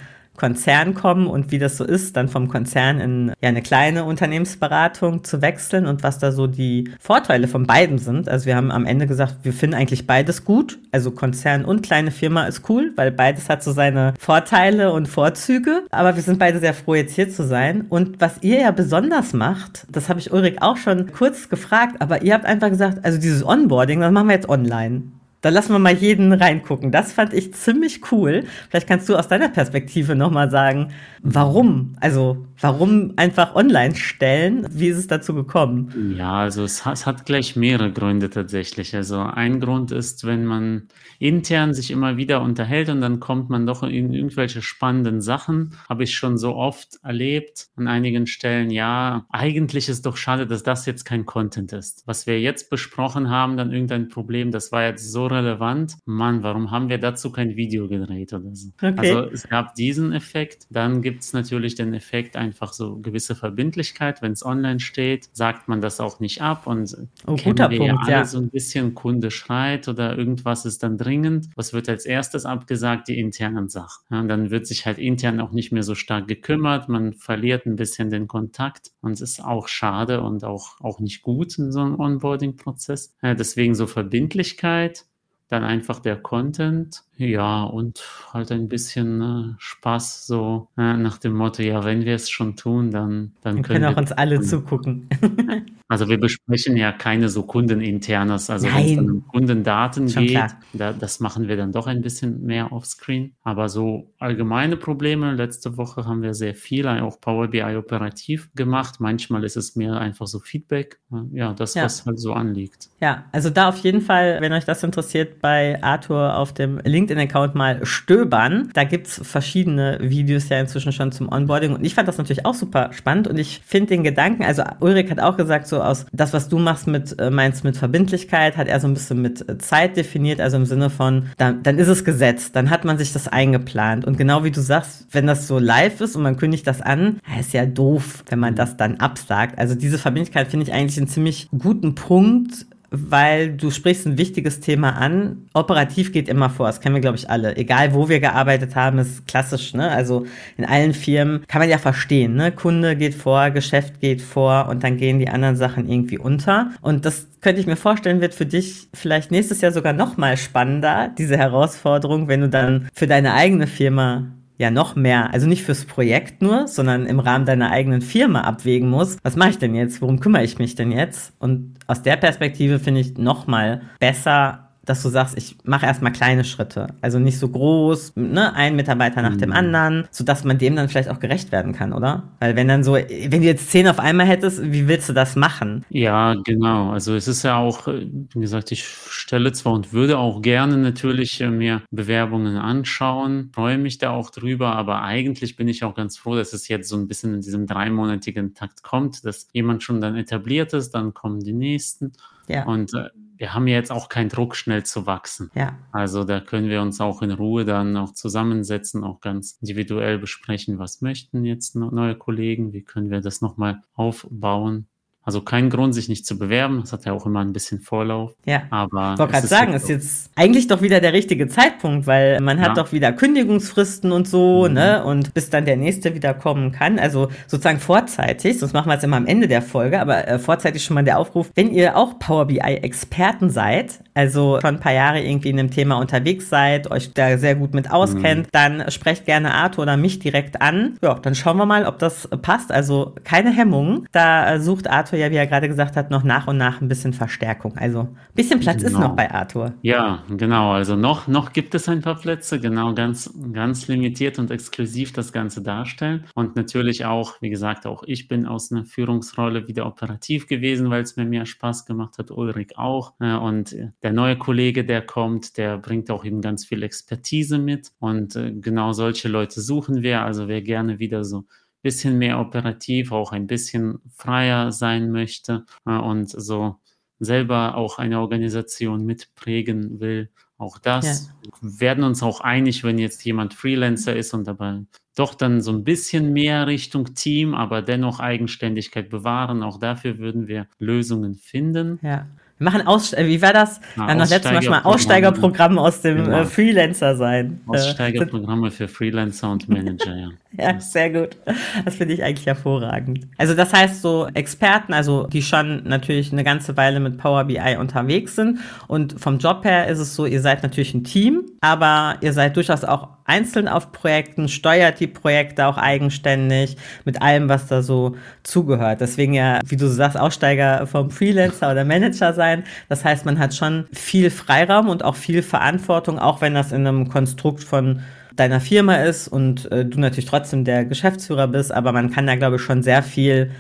Konzern 0.41 0.95
kommen 0.95 1.27
und 1.27 1.51
wie 1.51 1.59
das 1.59 1.77
so 1.77 1.85
ist, 1.85 2.17
dann 2.17 2.31
vom 2.31 2.49
Konzern 2.49 2.99
in 2.99 3.29
ja, 3.43 3.51
eine 3.51 3.61
kleine 3.61 4.05
Unternehmensberatung 4.05 5.23
zu 5.23 5.43
wechseln 5.43 5.85
und 5.85 6.03
was 6.03 6.19
da 6.19 6.33
so 6.33 6.47
die 6.47 6.91
Vorteile 6.99 7.47
von 7.47 7.67
beiden 7.67 7.99
sind. 7.99 8.27
Also 8.27 8.47
wir 8.47 8.57
haben 8.57 8.71
am 8.71 8.87
Ende 8.87 9.07
gesagt, 9.07 9.41
wir 9.43 9.53
finden 9.53 9.77
eigentlich 9.77 10.07
beides 10.07 10.47
gut. 10.47 10.79
Also 10.93 11.11
Konzern 11.11 11.67
und 11.67 11.83
kleine 11.83 12.11
Firma 12.11 12.45
ist 12.45 12.71
cool, 12.71 12.93
weil 12.97 13.13
beides 13.13 13.51
hat 13.51 13.63
so 13.63 13.73
seine 13.73 14.15
Vorteile 14.19 14.95
und 14.95 15.09
Vorzüge. 15.09 15.83
Aber 15.91 16.17
wir 16.17 16.23
sind 16.23 16.39
beide 16.39 16.59
sehr 16.59 16.73
froh, 16.73 16.95
jetzt 16.95 17.15
hier 17.15 17.29
zu 17.29 17.47
sein. 17.47 17.85
Und 17.91 18.23
was 18.23 18.37
ihr 18.41 18.61
ja 18.61 18.71
besonders 18.71 19.35
macht, 19.35 19.87
das 19.91 20.09
habe 20.09 20.21
ich 20.21 20.33
Ulrich 20.33 20.63
auch 20.63 20.79
schon 20.79 21.13
kurz 21.13 21.51
gefragt, 21.51 21.97
aber 21.99 22.23
ihr 22.23 22.33
habt 22.33 22.47
einfach 22.47 22.71
gesagt, 22.71 23.05
also 23.05 23.21
dieses 23.21 23.45
Onboarding, 23.45 24.01
das 24.01 24.11
machen 24.11 24.29
wir 24.29 24.37
jetzt 24.37 24.49
online. 24.49 25.03
Da 25.41 25.49
lassen 25.49 25.73
wir 25.73 25.79
mal 25.79 25.95
jeden 25.95 26.33
reingucken. 26.33 26.91
Das 26.91 27.15
fand 27.15 27.33
ich 27.33 27.55
ziemlich 27.55 28.13
cool. 28.13 28.45
Vielleicht 28.69 28.87
kannst 28.87 29.09
du 29.09 29.17
aus 29.17 29.29
deiner 29.29 29.49
Perspektive 29.49 30.15
nochmal 30.15 30.51
sagen, 30.51 30.93
warum? 31.23 31.97
Also, 32.01 32.47
warum 32.61 33.15
einfach 33.17 33.55
online 33.55 33.95
stellen? 33.95 34.67
Wie 34.71 34.89
ist 34.89 34.99
es 34.99 35.07
dazu 35.07 35.35
gekommen? 35.35 36.15
Ja, 36.17 36.41
also 36.41 36.63
es 36.63 36.85
hat, 36.85 36.95
es 36.95 37.07
hat 37.07 37.25
gleich 37.25 37.57
mehrere 37.57 37.91
Gründe 37.91 38.29
tatsächlich. 38.29 38.95
Also 38.95 39.19
ein 39.21 39.61
Grund 39.61 39.93
ist, 39.93 40.27
wenn 40.27 40.45
man 40.45 40.89
intern 41.19 41.73
sich 41.73 41.91
immer 41.91 42.19
wieder 42.19 42.43
unterhält 42.43 42.91
und 42.91 43.01
dann 43.01 43.19
kommt 43.19 43.49
man 43.49 43.67
doch 43.67 43.83
in 43.83 44.13
irgendwelche 44.13 44.61
spannenden 44.61 45.23
Sachen. 45.23 45.75
Habe 45.89 46.05
ich 46.05 46.15
schon 46.15 46.37
so 46.37 46.55
oft 46.55 46.99
erlebt 47.03 47.69
an 47.77 47.89
einigen 47.89 48.27
Stellen. 48.27 48.71
Ja, 48.71 49.25
eigentlich 49.31 49.89
ist 49.89 50.05
doch 50.05 50.19
schade, 50.19 50.47
dass 50.47 50.63
das 50.63 50.85
jetzt 50.85 51.05
kein 51.05 51.25
Content 51.25 51.73
ist. 51.73 52.03
Was 52.07 52.27
wir 52.27 52.39
jetzt 52.41 52.69
besprochen 52.69 53.31
haben, 53.31 53.57
dann 53.57 53.73
irgendein 53.73 54.09
Problem, 54.09 54.51
das 54.51 54.71
war 54.71 54.85
jetzt 54.85 55.11
so 55.11 55.30
relevant. 55.31 55.97
Mann, 56.05 56.43
warum 56.43 56.71
haben 56.71 56.89
wir 56.89 56.99
dazu 56.99 57.31
kein 57.31 57.57
Video 57.57 57.89
gedreht 57.89 58.33
oder 58.33 58.55
so? 58.55 58.71
Okay. 58.77 58.95
Also 58.97 59.31
es 59.31 59.49
gab 59.49 59.75
diesen 59.75 60.13
Effekt. 60.13 60.67
Dann 60.71 61.03
gibt 61.03 61.23
es 61.23 61.33
natürlich 61.33 61.75
den 61.75 61.95
Effekt 61.95 62.37
einfach 62.37 62.73
so 62.73 62.99
gewisse 62.99 63.35
Verbindlichkeit. 63.35 64.23
Wenn 64.23 64.33
es 64.33 64.45
online 64.45 64.81
steht, 64.81 65.29
sagt 65.33 65.69
man 65.69 65.81
das 65.81 66.01
auch 66.01 66.21
nicht 66.21 66.43
ab 66.43 66.67
und 66.67 66.97
oh, 67.27 67.37
guter 67.37 67.69
Punkt, 67.69 67.85
ja 67.85 67.97
alle 68.01 68.11
ja. 68.11 68.25
so 68.25 68.39
ein 68.39 68.51
bisschen 68.51 68.95
Kunde 68.95 69.31
schreit 69.31 69.89
oder 69.89 70.17
irgendwas 70.17 70.65
ist 70.65 70.83
dann 70.83 70.99
dringend. 70.99 71.49
Was 71.57 71.73
wird 71.73 71.89
als 71.89 72.07
erstes 72.07 72.45
abgesagt? 72.45 73.09
Die 73.09 73.19
internen 73.19 73.69
Sachen. 73.69 74.05
Ja, 74.11 74.21
und 74.21 74.29
dann 74.29 74.51
wird 74.51 74.67
sich 74.67 74.87
halt 74.87 74.99
intern 74.99 75.41
auch 75.41 75.53
nicht 75.53 75.73
mehr 75.73 75.83
so 75.83 75.95
stark 75.95 76.29
gekümmert. 76.29 76.89
Man 76.89 77.15
verliert 77.15 77.67
ein 77.67 77.77
bisschen 77.77 78.11
den 78.11 78.27
Kontakt 78.27 78.91
und 79.01 79.13
es 79.13 79.21
ist 79.21 79.45
auch 79.45 79.69
schade 79.69 80.23
und 80.23 80.45
auch, 80.45 80.81
auch 80.81 81.01
nicht 81.01 81.23
gut 81.23 81.59
in 81.59 81.73
so 81.73 81.81
einem 81.81 81.99
Onboarding-Prozess. 81.99 83.15
Ja, 83.23 83.35
deswegen 83.35 83.75
so 83.75 83.87
Verbindlichkeit 83.87 85.07
dann 85.51 85.65
einfach 85.65 86.01
der 86.01 86.17
Content, 86.17 87.03
ja, 87.27 87.65
und 87.65 88.03
halt 88.33 88.51
ein 88.51 88.69
bisschen 88.69 89.21
äh, 89.21 89.55
Spaß, 89.59 90.27
so 90.27 90.69
äh, 90.79 90.97
nach 90.97 91.19
dem 91.19 91.35
Motto, 91.35 91.63
ja, 91.63 91.85
wenn 91.85 92.05
wir 92.05 92.15
es 92.15 92.31
schon 92.31 92.57
tun, 92.57 92.91
dann, 92.91 93.33
dann, 93.43 93.57
dann 93.57 93.63
können, 93.63 93.83
können 93.83 93.95
auch 93.95 93.99
uns 93.99 94.13
alle 94.13 94.41
zugucken. 94.41 95.09
also 95.89 96.09
wir 96.09 96.19
besprechen 96.19 96.77
ja 96.77 96.93
keine 96.93 97.29
so 97.29 97.43
Kundeninternes, 97.43 98.49
also 98.49 98.69
wenn 98.69 98.85
es 98.85 98.97
dann 98.97 99.11
um 99.11 99.27
Kundendaten 99.27 100.09
schon 100.09 100.27
geht, 100.27 100.41
da, 100.73 100.93
das 100.93 101.21
machen 101.21 101.49
wir 101.49 101.57
dann 101.57 101.73
doch 101.73 101.87
ein 101.87 102.01
bisschen 102.01 102.43
mehr 102.45 102.73
offscreen. 102.73 103.35
Aber 103.43 103.69
so 103.69 104.15
allgemeine 104.19 104.77
Probleme, 104.77 105.35
letzte 105.35 105.77
Woche 105.77 106.07
haben 106.07 106.23
wir 106.23 106.33
sehr 106.33 106.55
viel, 106.55 106.89
auch 106.89 107.21
Power 107.21 107.49
BI 107.49 107.77
operativ 107.77 108.51
gemacht. 108.55 109.01
Manchmal 109.01 109.45
ist 109.45 109.57
es 109.57 109.77
mehr 109.77 109.99
einfach 109.99 110.27
so 110.27 110.39
Feedback, 110.39 111.01
ja, 111.33 111.53
das, 111.53 111.75
ja. 111.75 111.85
was 111.85 112.07
halt 112.07 112.19
so 112.19 112.33
anliegt. 112.33 112.89
Ja, 113.01 113.25
also 113.33 113.51
da 113.51 113.69
auf 113.69 113.79
jeden 113.79 114.01
Fall, 114.01 114.39
wenn 114.41 114.53
euch 114.53 114.65
das 114.65 114.83
interessiert, 114.83 115.41
bei 115.41 115.83
Arthur 115.83 116.37
auf 116.37 116.55
dem 116.55 116.79
LinkedIn-Account 117.11 117.55
mal 117.55 117.85
stöbern. 117.85 118.71
Da 118.73 118.85
gibt 118.85 119.09
es 119.09 119.21
verschiedene 119.23 119.99
Videos 120.01 120.49
ja 120.49 120.61
inzwischen 120.61 120.93
schon 120.93 121.13
zum 121.13 121.31
Onboarding. 121.31 121.75
Und 121.75 121.85
ich 121.85 121.95
fand 121.95 122.09
das 122.09 122.19
natürlich 122.19 122.47
auch 122.47 122.55
super 122.55 122.91
spannend. 122.93 123.29
Und 123.29 123.39
ich 123.39 123.61
finde 123.65 123.89
den 123.89 124.05
Gedanken, 124.05 124.45
also 124.45 124.63
Ulrich 124.81 125.11
hat 125.11 125.21
auch 125.21 125.37
gesagt, 125.37 125.67
so 125.67 125.83
aus 125.83 126.07
das, 126.13 126.33
was 126.33 126.49
du 126.49 126.59
machst 126.59 126.87
mit, 126.87 127.19
äh, 127.19 127.31
meinst 127.31 127.65
mit 127.65 127.77
Verbindlichkeit, 127.77 128.57
hat 128.57 128.69
er 128.69 128.81
so 128.81 128.89
ein 128.89 128.95
bisschen 128.95 129.21
mit 129.23 129.49
äh, 129.49 129.59
Zeit 129.59 129.97
definiert, 129.97 130.41
also 130.41 130.57
im 130.57 130.67
Sinne 130.67 130.91
von, 130.91 131.27
dann, 131.37 131.63
dann 131.63 131.79
ist 131.79 131.89
es 131.89 132.05
gesetzt, 132.05 132.57
dann 132.57 132.71
hat 132.71 132.85
man 132.85 132.99
sich 132.99 133.13
das 133.13 133.29
eingeplant. 133.29 134.05
Und 134.05 134.17
genau 134.17 134.45
wie 134.45 134.51
du 134.51 134.61
sagst, 134.61 135.07
wenn 135.11 135.27
das 135.27 135.47
so 135.47 135.59
live 135.59 136.01
ist 136.01 136.17
und 136.17 136.23
man 136.23 136.37
kündigt 136.37 136.67
das 136.67 136.81
an, 136.81 137.21
ist 137.39 137.53
ja 137.53 137.67
doof, 137.67 138.25
wenn 138.29 138.39
man 138.39 138.55
das 138.55 138.77
dann 138.77 138.97
absagt. 138.97 139.59
Also 139.59 139.75
diese 139.75 139.99
Verbindlichkeit 139.99 140.49
finde 140.49 140.67
ich 140.67 140.73
eigentlich 140.73 140.99
einen 140.99 141.09
ziemlich 141.09 141.49
guten 141.57 141.95
Punkt, 141.95 142.67
weil 142.91 143.53
du 143.53 143.71
sprichst 143.71 144.07
ein 144.07 144.19
wichtiges 144.19 144.61
Thema 144.61 144.91
an. 144.97 145.49
Operativ 145.55 146.13
geht 146.13 146.29
immer 146.29 146.51
vor, 146.51 146.67
das 146.67 146.81
kennen 146.81 146.95
wir, 146.95 147.01
glaube 147.01 147.17
ich, 147.17 147.31
alle. 147.31 147.57
Egal, 147.57 147.95
wo 147.95 148.09
wir 148.09 148.21
gearbeitet 148.21 148.75
haben, 148.77 148.99
ist 148.99 149.27
klassisch, 149.27 149.75
ne? 149.75 149.91
Also 149.91 150.27
in 150.57 150.65
allen 150.65 150.93
Firmen 150.93 151.47
kann 151.47 151.61
man 151.61 151.69
ja 151.69 151.79
verstehen, 151.79 152.35
ne? 152.35 152.53
Kunde 152.53 152.97
geht 152.97 153.15
vor, 153.15 153.51
Geschäft 153.51 154.01
geht 154.01 154.23
vor 154.23 154.69
und 154.69 154.83
dann 154.83 154.97
gehen 154.97 155.19
die 155.19 155.29
anderen 155.29 155.57
Sachen 155.57 155.89
irgendwie 155.89 156.19
unter. 156.19 156.71
Und 156.81 157.05
das 157.05 157.29
könnte 157.41 157.61
ich 157.61 157.67
mir 157.67 157.77
vorstellen, 157.77 158.21
wird 158.21 158.35
für 158.35 158.47
dich 158.47 158.89
vielleicht 158.93 159.31
nächstes 159.31 159.61
Jahr 159.61 159.73
sogar 159.73 159.93
noch 159.93 160.17
mal 160.17 160.37
spannender, 160.37 161.11
diese 161.17 161.37
Herausforderung, 161.37 162.29
wenn 162.29 162.41
du 162.41 162.49
dann 162.49 162.89
für 162.93 163.07
deine 163.07 163.35
eigene 163.35 163.67
Firma 163.67 164.27
ja 164.61 164.71
noch 164.71 164.95
mehr, 164.95 165.33
also 165.33 165.47
nicht 165.47 165.65
fürs 165.65 165.87
Projekt 165.87 166.43
nur, 166.43 166.69
sondern 166.69 167.07
im 167.07 167.19
Rahmen 167.19 167.47
deiner 167.47 167.71
eigenen 167.71 168.03
Firma 168.03 168.43
abwägen 168.43 168.91
muss, 168.91 169.17
was 169.23 169.35
mache 169.35 169.51
ich 169.51 169.59
denn 169.59 169.75
jetzt, 169.75 170.03
worum 170.03 170.21
kümmere 170.21 170.45
ich 170.45 170.59
mich 170.59 170.75
denn 170.75 170.93
jetzt? 170.93 171.33
Und 171.39 171.79
aus 171.87 172.03
der 172.03 172.17
Perspektive 172.17 172.79
finde 172.79 173.01
ich 173.01 173.17
noch 173.17 173.47
mal 173.47 173.81
besser, 174.01 174.70
dass 174.91 175.03
du 175.03 175.09
sagst, 175.09 175.39
ich 175.39 175.57
mache 175.63 175.87
erstmal 175.87 176.11
kleine 176.11 176.43
Schritte. 176.43 176.89
Also 177.01 177.21
nicht 177.21 177.39
so 177.39 177.49
groß, 177.49 178.17
ne, 178.17 178.53
ein 178.55 178.75
Mitarbeiter 178.75 179.23
nach 179.23 179.35
mhm. 179.35 179.39
dem 179.39 179.53
anderen, 179.53 180.09
sodass 180.11 180.43
man 180.43 180.59
dem 180.59 180.75
dann 180.75 180.89
vielleicht 180.89 181.09
auch 181.09 181.21
gerecht 181.21 181.53
werden 181.53 181.73
kann, 181.73 181.93
oder? 181.93 182.25
Weil 182.41 182.57
wenn 182.57 182.67
dann 182.67 182.83
so, 182.83 182.95
wenn 182.95 183.41
du 183.41 183.47
jetzt 183.47 183.71
zehn 183.71 183.87
auf 183.87 184.01
einmal 184.01 184.27
hättest, 184.27 184.61
wie 184.63 184.89
willst 184.89 185.09
du 185.09 185.13
das 185.13 185.37
machen? 185.37 185.85
Ja, 185.91 186.35
genau. 186.35 186.91
Also 186.91 187.15
es 187.15 187.29
ist 187.29 187.45
ja 187.45 187.57
auch, 187.57 187.87
wie 187.87 188.41
gesagt, 188.41 188.73
ich 188.73 188.85
stelle 188.85 189.53
zwar 189.53 189.75
und 189.75 189.93
würde 189.93 190.19
auch 190.19 190.43
gerne 190.43 190.77
natürlich 190.77 191.41
äh, 191.41 191.51
mir 191.51 191.83
Bewerbungen 191.93 192.57
anschauen, 192.57 193.51
freue 193.55 193.79
mich 193.79 193.99
da 193.99 194.11
auch 194.11 194.31
drüber, 194.31 194.75
aber 194.75 195.03
eigentlich 195.03 195.55
bin 195.55 195.69
ich 195.69 195.85
auch 195.85 195.95
ganz 195.95 196.19
froh, 196.19 196.35
dass 196.35 196.53
es 196.53 196.67
jetzt 196.67 196.89
so 196.89 196.97
ein 196.97 197.07
bisschen 197.07 197.33
in 197.35 197.43
diesem 197.43 197.69
dreimonatigen 197.69 198.55
Takt 198.55 198.83
kommt, 198.83 199.25
dass 199.25 199.47
jemand 199.53 199.85
schon 199.85 200.01
dann 200.01 200.17
etabliert 200.17 200.73
ist, 200.73 200.91
dann 200.91 201.15
kommen 201.15 201.41
die 201.41 201.53
nächsten. 201.53 202.13
Ja. 202.49 202.65
Und 202.65 202.93
äh, 202.95 203.11
wir 203.41 203.55
haben 203.55 203.67
ja 203.67 203.77
jetzt 203.77 203.91
auch 203.91 204.11
keinen 204.11 204.29
Druck, 204.29 204.55
schnell 204.55 204.85
zu 204.85 205.07
wachsen. 205.07 205.51
Ja. 205.55 205.79
Also 205.93 206.25
da 206.25 206.41
können 206.41 206.69
wir 206.69 206.83
uns 206.83 207.01
auch 207.01 207.23
in 207.23 207.31
Ruhe 207.31 207.65
dann 207.65 207.97
auch 207.97 208.13
zusammensetzen, 208.13 209.03
auch 209.03 209.23
ganz 209.23 209.57
individuell 209.63 210.19
besprechen, 210.19 210.79
was 210.79 211.01
möchten 211.01 211.47
jetzt 211.47 211.75
neue 211.75 212.17
Kollegen, 212.17 212.75
wie 212.75 212.83
können 212.83 213.11
wir 213.11 213.23
das 213.23 213.41
nochmal 213.41 213.81
aufbauen. 213.95 214.89
Also 215.23 215.43
kein 215.43 215.69
Grund, 215.69 215.95
sich 215.95 216.09
nicht 216.09 216.27
zu 216.27 216.39
bewerben. 216.39 216.81
Das 216.81 216.93
hat 216.93 217.05
ja 217.05 217.13
auch 217.13 217.27
immer 217.27 217.41
ein 217.41 217.53
bisschen 217.53 217.81
Vorlauf. 217.81 218.35
Ja. 218.47 218.63
Aber. 218.71 219.13
Ich 219.13 219.19
wollte 219.19 219.33
gerade 219.33 219.47
sagen, 219.47 219.73
ist 219.75 219.89
jetzt 219.89 220.31
eigentlich 220.35 220.67
doch 220.67 220.81
wieder 220.81 221.01
der 221.01 221.13
richtige 221.13 221.47
Zeitpunkt, 221.47 222.07
weil 222.07 222.41
man 222.41 222.59
hat 222.59 222.69
ja. 222.69 222.75
doch 222.83 222.93
wieder 222.93 223.13
Kündigungsfristen 223.13 224.13
und 224.13 224.27
so, 224.27 224.67
mhm. 224.67 224.75
ne? 224.75 225.05
Und 225.05 225.35
bis 225.35 225.51
dann 225.51 225.67
der 225.67 225.77
nächste 225.77 226.15
wieder 226.15 226.33
kommen 226.33 226.73
kann. 226.73 226.99
Also 226.99 227.29
sozusagen 227.47 227.81
vorzeitig, 227.81 228.59
sonst 228.59 228.73
machen 228.73 228.89
wir 228.89 228.97
es 228.97 229.05
immer 229.05 229.19
am 229.19 229.27
Ende 229.27 229.47
der 229.47 229.61
Folge, 229.61 230.01
aber 230.01 230.27
äh, 230.27 230.39
vorzeitig 230.39 230.83
schon 230.83 230.95
mal 230.95 231.05
der 231.05 231.19
Aufruf, 231.19 231.51
wenn 231.55 231.71
ihr 231.71 231.97
auch 231.97 232.19
Power 232.19 232.47
BI-Experten 232.47 233.51
seid, 233.51 234.01
also 234.21 234.59
schon 234.61 234.77
ein 234.77 234.81
paar 234.81 234.93
Jahre 234.93 235.21
irgendwie 235.21 235.51
in 235.51 235.57
dem 235.57 235.71
Thema 235.71 235.97
unterwegs 235.97 236.49
seid, 236.49 236.91
euch 236.91 237.13
da 237.13 237.37
sehr 237.37 237.57
gut 237.57 237.75
mit 237.75 237.91
auskennt, 237.91 238.47
mhm. 238.47 238.51
dann 238.53 238.91
sprecht 238.91 239.27
gerne 239.27 239.53
Arthur 239.55 239.83
oder 239.83 239.97
mich 239.97 240.19
direkt 240.19 240.63
an. 240.63 240.97
Ja, 241.03 241.15
dann 241.15 241.35
schauen 241.35 241.57
wir 241.57 241.67
mal, 241.67 241.87
ob 241.87 241.99
das 241.99 242.29
passt. 242.43 242.73
Also 242.73 243.15
keine 243.25 243.51
Hemmungen. 243.51 244.07
Da 244.13 244.55
äh, 244.55 244.61
sucht 244.61 244.89
Arthur 244.89 245.01
Arthur 245.01 245.19
ja, 245.19 245.31
wie 245.31 245.37
er 245.37 245.47
gerade 245.47 245.69
gesagt 245.69 245.97
hat, 245.97 246.11
noch 246.11 246.23
nach 246.23 246.47
und 246.47 246.57
nach 246.57 246.81
ein 246.81 246.89
bisschen 246.89 247.13
Verstärkung. 247.13 247.77
Also 247.77 248.01
ein 248.01 248.17
bisschen 248.35 248.61
Platz 248.61 248.83
genau. 248.83 248.89
ist 248.89 248.99
noch 248.99 249.17
bei 249.17 249.31
Arthur. 249.31 249.73
Ja, 249.83 250.23
genau. 250.29 250.73
Also 250.73 250.95
noch, 250.95 251.27
noch 251.27 251.53
gibt 251.53 251.75
es 251.75 251.89
ein 251.89 252.03
paar 252.03 252.17
Plätze, 252.17 252.61
genau, 252.61 252.95
ganz, 252.95 253.33
ganz 253.53 253.89
limitiert 253.89 254.39
und 254.39 254.51
exklusiv 254.51 255.13
das 255.13 255.33
Ganze 255.33 255.63
darstellen. 255.63 256.25
Und 256.35 256.55
natürlich 256.55 257.05
auch, 257.07 257.41
wie 257.41 257.51
gesagt, 257.51 257.87
auch 257.87 258.03
ich 258.07 258.29
bin 258.29 258.47
aus 258.47 258.71
einer 258.71 258.85
Führungsrolle 258.85 259.67
wieder 259.69 259.87
operativ 259.87 260.47
gewesen, 260.47 260.91
weil 260.91 261.03
es 261.03 261.17
mir 261.17 261.25
mehr 261.25 261.47
Spaß 261.47 261.87
gemacht 261.87 262.19
hat. 262.19 262.31
Ulrich 262.31 262.79
auch. 262.79 263.15
Und 263.19 263.75
der 264.03 264.10
neue 264.13 264.37
Kollege, 264.37 264.85
der 264.85 265.03
kommt, 265.03 265.57
der 265.57 265.79
bringt 265.79 266.11
auch 266.11 266.25
eben 266.25 266.41
ganz 266.41 266.65
viel 266.65 266.83
Expertise 266.83 267.59
mit. 267.59 267.93
Und 267.99 268.37
äh, 268.37 268.53
genau 268.53 268.93
solche 268.93 269.29
Leute 269.29 269.61
suchen 269.61 270.03
wir. 270.03 270.23
Also 270.23 270.49
wer 270.49 270.63
gerne 270.63 270.99
wieder 270.99 271.25
so 271.25 271.47
bisschen 271.83 272.19
mehr 272.19 272.39
operativ, 272.39 273.11
auch 273.13 273.33
ein 273.33 273.47
bisschen 273.47 274.01
freier 274.15 274.71
sein 274.73 275.11
möchte 275.11 275.65
äh, 275.87 275.97
und 275.97 276.29
so 276.29 276.77
selber 277.19 277.77
auch 277.77 277.99
eine 277.99 278.21
Organisation 278.21 279.05
mitprägen 279.05 280.01
will. 280.01 280.31
Auch 280.59 280.79
das 280.79 281.29
ja. 281.29 281.59
werden 281.61 282.05
uns 282.05 282.23
auch 282.23 282.41
einig, 282.41 282.85
wenn 282.85 282.99
jetzt 282.99 283.25
jemand 283.25 283.55
Freelancer 283.55 284.15
ist 284.15 284.35
und 284.35 284.47
dabei 284.47 284.81
doch 285.17 285.35
dann 285.35 285.61
so 285.61 285.73
ein 285.73 285.85
bisschen 285.85 286.33
mehr 286.33 286.67
Richtung 286.67 287.15
Team, 287.15 287.55
aber 287.55 287.83
dennoch 287.83 288.21
Eigenständigkeit 288.21 289.11
bewahren. 289.11 289.63
Auch 289.63 289.79
dafür 289.79 290.19
würden 290.19 290.49
wir 290.49 290.67
Lösungen 290.79 291.35
finden. 291.35 291.99
Ja. 292.03 292.27
Wir 292.61 292.67
machen 292.67 292.87
Aus 292.87 293.15
äh, 293.15 293.27
wie 293.27 293.41
war 293.41 293.55
das? 293.55 293.81
Wir 293.95 294.07
haben 294.07 294.19
noch 294.19 294.29
letztes 294.29 294.53
Mal 294.53 294.63
schon 294.63 294.71
mal 294.73 294.83
Aussteigerprogramm 294.83 295.79
aus 295.79 296.03
dem 296.03 296.25
genau. 296.25 296.41
äh, 296.41 296.45
Freelancer 296.45 297.17
sein. 297.17 297.59
Äh, 297.67 297.71
Aussteigerprogramme 297.71 298.71
für 298.71 298.87
Freelancer 298.87 299.51
und 299.51 299.67
Manager, 299.71 300.15
ja. 300.15 300.29
Ja, 300.59 300.81
sehr 300.81 301.11
gut. 301.11 301.37
Das 301.85 301.95
finde 301.95 302.15
ich 302.15 302.25
eigentlich 302.25 302.47
hervorragend. 302.47 303.29
Also 303.39 303.55
das 303.55 303.73
heißt 303.73 304.03
so 304.03 304.27
Experten, 304.35 304.93
also 304.93 305.27
die 305.29 305.43
schon 305.43 305.85
natürlich 305.85 306.33
eine 306.33 306.43
ganze 306.43 306.77
Weile 306.77 306.99
mit 306.99 307.19
Power 307.19 307.45
BI 307.45 307.77
unterwegs 307.79 308.35
sind 308.35 308.59
und 308.89 309.21
vom 309.21 309.39
Job 309.39 309.65
her 309.65 309.87
ist 309.87 310.01
es 310.01 310.15
so, 310.15 310.27
ihr 310.27 310.41
seid 310.41 310.65
natürlich 310.65 310.93
ein 310.93 311.05
Team, 311.05 311.45
aber 311.61 312.17
ihr 312.21 312.33
seid 312.33 312.57
durchaus 312.57 312.83
auch 312.83 313.09
einzeln 313.25 313.69
auf 313.69 313.93
Projekten, 313.93 314.49
steuert 314.49 314.99
die 314.99 315.07
Projekte 315.07 315.67
auch 315.67 315.79
eigenständig 315.79 316.77
mit 317.05 317.23
allem, 317.23 317.49
was 317.49 317.69
da 317.69 317.81
so 317.81 318.17
zugehört. 318.43 319.01
Deswegen 319.01 319.35
ja, 319.35 319.61
wie 319.67 319.77
du 319.77 319.87
sagst, 319.87 320.19
Aussteiger 320.19 320.85
vom 320.89 321.11
Freelancer 321.11 321.71
oder 321.71 321.85
Manager 321.85 322.33
sein. 322.33 322.65
Das 322.89 323.05
heißt, 323.05 323.25
man 323.25 323.39
hat 323.39 323.55
schon 323.55 323.87
viel 323.93 324.31
Freiraum 324.31 324.89
und 324.89 325.05
auch 325.05 325.15
viel 325.15 325.43
Verantwortung, 325.43 326.19
auch 326.19 326.41
wenn 326.41 326.55
das 326.55 326.73
in 326.73 326.85
einem 326.87 327.09
Konstrukt 327.09 327.63
von 327.63 328.01
deiner 328.41 328.61
Firma 328.61 328.97
ist 328.97 329.29
und 329.29 329.71
äh, 329.71 329.85
du 329.85 330.01
natürlich 330.01 330.29
trotzdem 330.29 330.65
der 330.65 330.85
Geschäftsführer 330.85 331.47
bist, 331.47 331.73
aber 331.73 331.93
man 331.93 332.11
kann 332.11 332.27
da, 332.27 332.35
glaube 332.35 332.57
ich, 332.57 332.63
schon 332.63 332.83
sehr 332.83 333.03
viel 333.03 333.51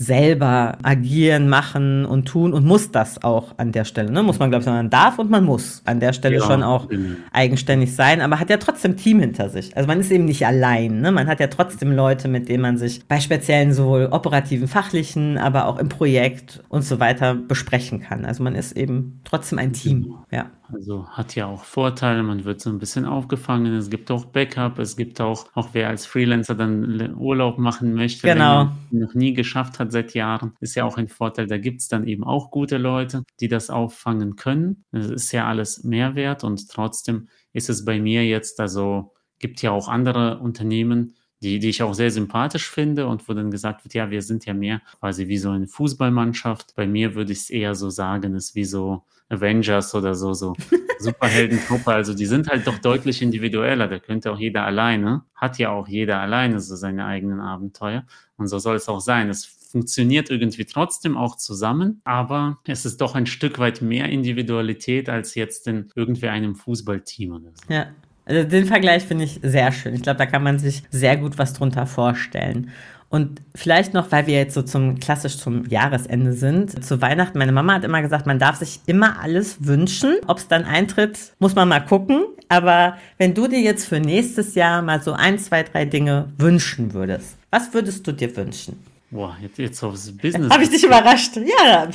selber 0.00 0.78
agieren, 0.84 1.48
machen 1.48 2.04
und 2.04 2.26
tun 2.26 2.52
und 2.52 2.64
muss 2.64 2.92
das 2.92 3.24
auch 3.24 3.58
an 3.58 3.72
der 3.72 3.84
Stelle. 3.84 4.12
Ne? 4.12 4.22
Muss 4.22 4.38
man, 4.38 4.48
glaube 4.48 4.62
ich, 4.62 4.66
man 4.68 4.90
darf 4.90 5.18
und 5.18 5.28
man 5.28 5.44
muss 5.44 5.82
an 5.86 5.98
der 5.98 6.12
Stelle 6.12 6.36
ja, 6.36 6.42
schon 6.44 6.62
auch 6.62 6.88
genau. 6.88 7.16
eigenständig 7.32 7.96
sein, 7.96 8.20
aber 8.20 8.38
hat 8.38 8.48
ja 8.48 8.58
trotzdem 8.58 8.96
Team 8.96 9.18
hinter 9.18 9.48
sich. 9.48 9.76
Also 9.76 9.88
man 9.88 9.98
ist 9.98 10.12
eben 10.12 10.24
nicht 10.24 10.46
allein. 10.46 11.00
Ne? 11.00 11.10
Man 11.10 11.26
hat 11.26 11.40
ja 11.40 11.48
trotzdem 11.48 11.90
Leute, 11.90 12.28
mit 12.28 12.48
denen 12.48 12.62
man 12.62 12.78
sich 12.78 13.06
bei 13.08 13.18
speziellen 13.18 13.72
sowohl 13.72 14.06
operativen, 14.12 14.68
fachlichen, 14.68 15.36
aber 15.36 15.66
auch 15.66 15.80
im 15.80 15.88
Projekt 15.88 16.62
und 16.68 16.82
so 16.82 17.00
weiter 17.00 17.34
besprechen 17.34 18.00
kann. 18.00 18.24
Also 18.24 18.44
man 18.44 18.54
ist 18.54 18.76
eben 18.76 19.20
trotzdem 19.24 19.58
ein 19.58 19.72
Team. 19.72 20.04
Genau. 20.04 20.24
Ja. 20.30 20.46
Also 20.72 21.08
hat 21.08 21.34
ja 21.34 21.46
auch 21.46 21.64
Vorteile, 21.64 22.22
man 22.22 22.44
wird 22.44 22.60
so 22.60 22.68
ein 22.68 22.78
bisschen 22.78 23.06
aufgefangen, 23.06 23.74
es 23.74 23.88
gibt 23.88 24.10
auch 24.10 24.26
Backup, 24.26 24.78
es 24.78 24.96
gibt 24.96 25.20
auch, 25.20 25.46
auch 25.54 25.70
wer 25.72 25.88
als 25.88 26.04
Freelancer 26.04 26.54
dann 26.54 27.16
Urlaub 27.16 27.58
machen 27.58 27.94
möchte, 27.94 28.28
genau. 28.28 28.72
noch 28.90 29.14
nie 29.14 29.32
geschafft 29.32 29.78
hat 29.78 29.92
seit 29.92 30.12
Jahren, 30.14 30.52
ist 30.60 30.74
ja 30.74 30.84
auch 30.84 30.98
ein 30.98 31.08
Vorteil, 31.08 31.46
da 31.46 31.56
gibt 31.56 31.80
es 31.80 31.88
dann 31.88 32.06
eben 32.06 32.22
auch 32.22 32.50
gute 32.50 32.76
Leute, 32.76 33.24
die 33.40 33.48
das 33.48 33.70
auffangen 33.70 34.36
können. 34.36 34.84
Es 34.92 35.08
ist 35.08 35.32
ja 35.32 35.46
alles 35.46 35.84
Mehrwert 35.84 36.44
und 36.44 36.68
trotzdem 36.68 37.28
ist 37.52 37.70
es 37.70 37.84
bei 37.84 37.98
mir 37.98 38.26
jetzt, 38.26 38.60
also 38.60 39.14
gibt 39.38 39.62
ja 39.62 39.70
auch 39.70 39.88
andere 39.88 40.38
Unternehmen, 40.38 41.14
die, 41.40 41.60
die 41.60 41.68
ich 41.68 41.82
auch 41.82 41.94
sehr 41.94 42.10
sympathisch 42.10 42.68
finde 42.68 43.06
und 43.06 43.28
wo 43.28 43.32
dann 43.32 43.50
gesagt 43.50 43.84
wird, 43.84 43.94
ja, 43.94 44.10
wir 44.10 44.22
sind 44.22 44.44
ja 44.44 44.54
mehr 44.54 44.82
quasi 44.98 45.28
wie 45.28 45.38
so 45.38 45.50
eine 45.50 45.68
Fußballmannschaft. 45.68 46.74
Bei 46.74 46.86
mir 46.86 47.14
würde 47.14 47.32
ich 47.32 47.38
es 47.38 47.50
eher 47.50 47.74
so 47.74 47.90
sagen, 47.90 48.34
ist 48.34 48.56
wie 48.56 48.64
so 48.64 49.04
Avengers 49.28 49.94
oder 49.94 50.14
so, 50.14 50.32
so 50.32 50.54
Superheldentruppe. 50.98 51.92
Also 51.92 52.14
die 52.14 52.26
sind 52.26 52.48
halt 52.48 52.66
doch 52.66 52.78
deutlich 52.78 53.22
individueller. 53.22 53.88
Da 53.88 53.98
könnte 53.98 54.32
auch 54.32 54.38
jeder 54.38 54.64
alleine, 54.64 55.22
hat 55.34 55.58
ja 55.58 55.70
auch 55.70 55.88
jeder 55.88 56.20
alleine 56.20 56.60
so 56.60 56.76
seine 56.76 57.04
eigenen 57.04 57.40
Abenteuer. 57.40 58.04
Und 58.36 58.48
so 58.48 58.58
soll 58.58 58.76
es 58.76 58.88
auch 58.88 59.00
sein. 59.00 59.28
Es 59.28 59.44
funktioniert 59.44 60.30
irgendwie 60.30 60.64
trotzdem 60.64 61.16
auch 61.16 61.36
zusammen, 61.36 62.00
aber 62.04 62.58
es 62.66 62.86
ist 62.86 63.00
doch 63.00 63.14
ein 63.14 63.26
Stück 63.26 63.58
weit 63.58 63.82
mehr 63.82 64.08
Individualität 64.08 65.08
als 65.08 65.34
jetzt 65.34 65.66
in 65.66 65.90
irgendwie 65.94 66.28
einem 66.28 66.54
Fußballteam 66.54 67.32
oder 67.32 67.50
so. 67.52 67.72
Ja. 67.72 67.86
Also 68.24 68.46
den 68.46 68.66
Vergleich 68.66 69.04
finde 69.04 69.24
ich 69.24 69.40
sehr 69.42 69.72
schön. 69.72 69.94
Ich 69.94 70.02
glaube, 70.02 70.18
da 70.18 70.26
kann 70.26 70.42
man 70.42 70.58
sich 70.58 70.82
sehr 70.90 71.16
gut 71.16 71.38
was 71.38 71.54
drunter 71.54 71.86
vorstellen. 71.86 72.70
Und 73.10 73.40
vielleicht 73.54 73.94
noch, 73.94 74.12
weil 74.12 74.26
wir 74.26 74.34
jetzt 74.34 74.52
so 74.54 74.62
zum 74.62 74.98
klassisch 75.00 75.38
zum 75.38 75.66
Jahresende 75.66 76.34
sind, 76.34 76.84
zu 76.84 77.00
Weihnachten. 77.00 77.38
Meine 77.38 77.52
Mama 77.52 77.74
hat 77.74 77.84
immer 77.84 78.02
gesagt, 78.02 78.26
man 78.26 78.38
darf 78.38 78.56
sich 78.56 78.80
immer 78.86 79.20
alles 79.20 79.64
wünschen. 79.64 80.16
Ob 80.26 80.38
es 80.38 80.48
dann 80.48 80.64
eintritt, 80.64 81.32
muss 81.38 81.54
man 81.54 81.68
mal 81.68 81.80
gucken. 81.80 82.24
Aber 82.50 82.98
wenn 83.16 83.34
du 83.34 83.48
dir 83.48 83.60
jetzt 83.60 83.86
für 83.86 84.00
nächstes 84.00 84.54
Jahr 84.54 84.82
mal 84.82 85.02
so 85.02 85.12
ein, 85.12 85.38
zwei, 85.38 85.62
drei 85.62 85.86
Dinge 85.86 86.32
wünschen 86.36 86.92
würdest, 86.92 87.36
was 87.50 87.72
würdest 87.72 88.06
du 88.06 88.12
dir 88.12 88.34
wünschen? 88.36 88.78
Boah, 89.10 89.34
jetzt, 89.40 89.58
jetzt 89.58 89.82
aufs 89.82 90.14
Business. 90.14 90.50
Habe 90.52 90.64
ich 90.64 90.70
dich 90.70 90.84
überrascht? 90.84 91.36
Ja, 91.36 91.88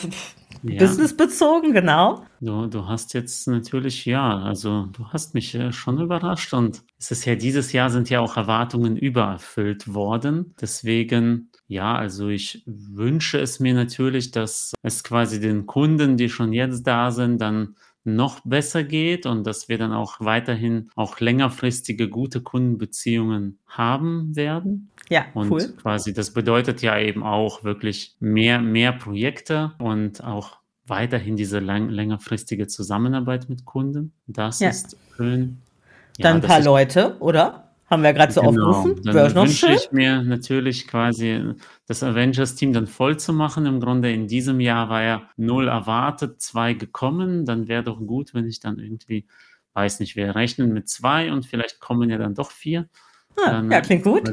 ja. 0.64 0.80
Businessbezogen, 0.80 1.74
genau. 1.74 2.26
Du, 2.40 2.68
du 2.68 2.88
hast 2.88 3.14
jetzt 3.14 3.48
natürlich, 3.48 4.06
ja, 4.06 4.40
also 4.40 4.88
du 4.88 5.08
hast 5.08 5.34
mich 5.34 5.54
äh, 5.56 5.72
schon 5.72 6.00
überrascht 6.00 6.54
und 6.54 6.84
es 6.98 7.12
ist 7.12 7.26
ja 7.26 7.36
dieses 7.36 7.72
Jahr 7.74 7.90
sind 7.90 8.10
ja 8.10 8.20
auch 8.20 8.38
Erwartungen 8.38 8.96
übererfüllt 8.98 9.94
worden. 9.94 10.56
Deswegen, 10.60 11.52
ja, 11.68 11.96
also 11.96 12.30
ich 12.30 12.64
wünsche 12.66 13.40
es 13.40 13.60
mir 13.60 13.74
natürlich, 13.74 14.32
dass 14.32 14.74
es 14.82 15.04
quasi 15.04 15.40
den 15.40 15.66
Kunden, 15.66 16.18
die 16.18 16.30
schon 16.30 16.54
jetzt 16.54 16.84
da 16.84 17.12
sind, 17.12 17.40
dann 17.40 17.76
noch 18.04 18.42
besser 18.42 18.84
geht 18.84 19.26
und 19.26 19.46
dass 19.46 19.70
wir 19.70 19.78
dann 19.78 19.94
auch 19.94 20.20
weiterhin 20.20 20.90
auch 20.96 21.20
längerfristige 21.20 22.10
gute 22.10 22.42
Kundenbeziehungen 22.42 23.60
haben 23.68 24.36
werden. 24.36 24.90
Ja, 25.10 25.26
und 25.34 25.52
cool. 25.52 25.74
quasi 25.82 26.14
das 26.14 26.32
bedeutet 26.34 26.82
ja 26.82 26.98
eben 26.98 27.24
auch 27.24 27.64
wirklich 27.64 28.16
mehr, 28.20 28.62
mehr 28.62 28.92
Projekte 28.92 29.74
und 29.80 30.24
auch 30.24 30.58
weiterhin 30.86 31.38
diese 31.38 31.60
lang, 31.60 31.90
längerfristige 31.90 32.68
Zusammenarbeit 32.68 33.50
mit 33.50 33.66
Kunden. 33.66 34.14
Das 34.28 34.60
ja. 34.60 34.70
ist 34.70 34.98
schön. 35.16 35.60
Ja, 36.18 36.24
dann 36.24 36.38
ein 36.38 36.42
paar 36.42 36.62
Leute, 36.62 37.18
oder? 37.20 37.73
Haben 37.90 38.02
wir 38.04 38.14
gerade 38.14 38.32
so 38.34 38.42
Genau, 38.42 38.70
aufgerufen. 38.70 39.04
dann 39.04 39.14
Wäre 39.14 39.34
noch 39.34 39.44
wünsche 39.44 39.68
schön. 39.68 39.74
ich 39.76 39.92
mir 39.92 40.24
natürlich 40.24 40.88
quasi 40.88 41.54
das 41.86 42.02
Avengers-Team 42.02 42.74
dann 42.74 42.88
voll 42.88 43.18
zu 43.20 43.34
machen. 43.34 43.66
Im 43.66 43.80
Grunde 43.80 44.12
in 44.12 44.28
diesem 44.28 44.60
Jahr 44.60 44.90
war 44.90 45.04
ja 45.04 45.30
null 45.38 45.68
erwartet, 45.68 46.42
zwei 46.42 46.74
gekommen. 46.74 47.46
Dann 47.46 47.68
wäre 47.68 47.84
doch 47.84 48.00
gut, 48.00 48.34
wenn 48.34 48.48
ich 48.48 48.60
dann 48.60 48.80
irgendwie, 48.80 49.28
weiß 49.74 50.00
nicht, 50.00 50.16
wir 50.16 50.36
rechnen 50.36 50.74
mit 50.74 50.90
zwei 50.90 51.32
und 51.32 51.46
vielleicht 51.46 51.80
kommen 51.80 52.10
ja 52.10 52.18
dann 52.18 52.34
doch 52.36 52.52
vier. 52.52 52.88
Ah, 53.44 53.52
Dann 53.52 53.72
ja, 53.72 53.82
klingt 53.82 54.04
gut. 54.04 54.24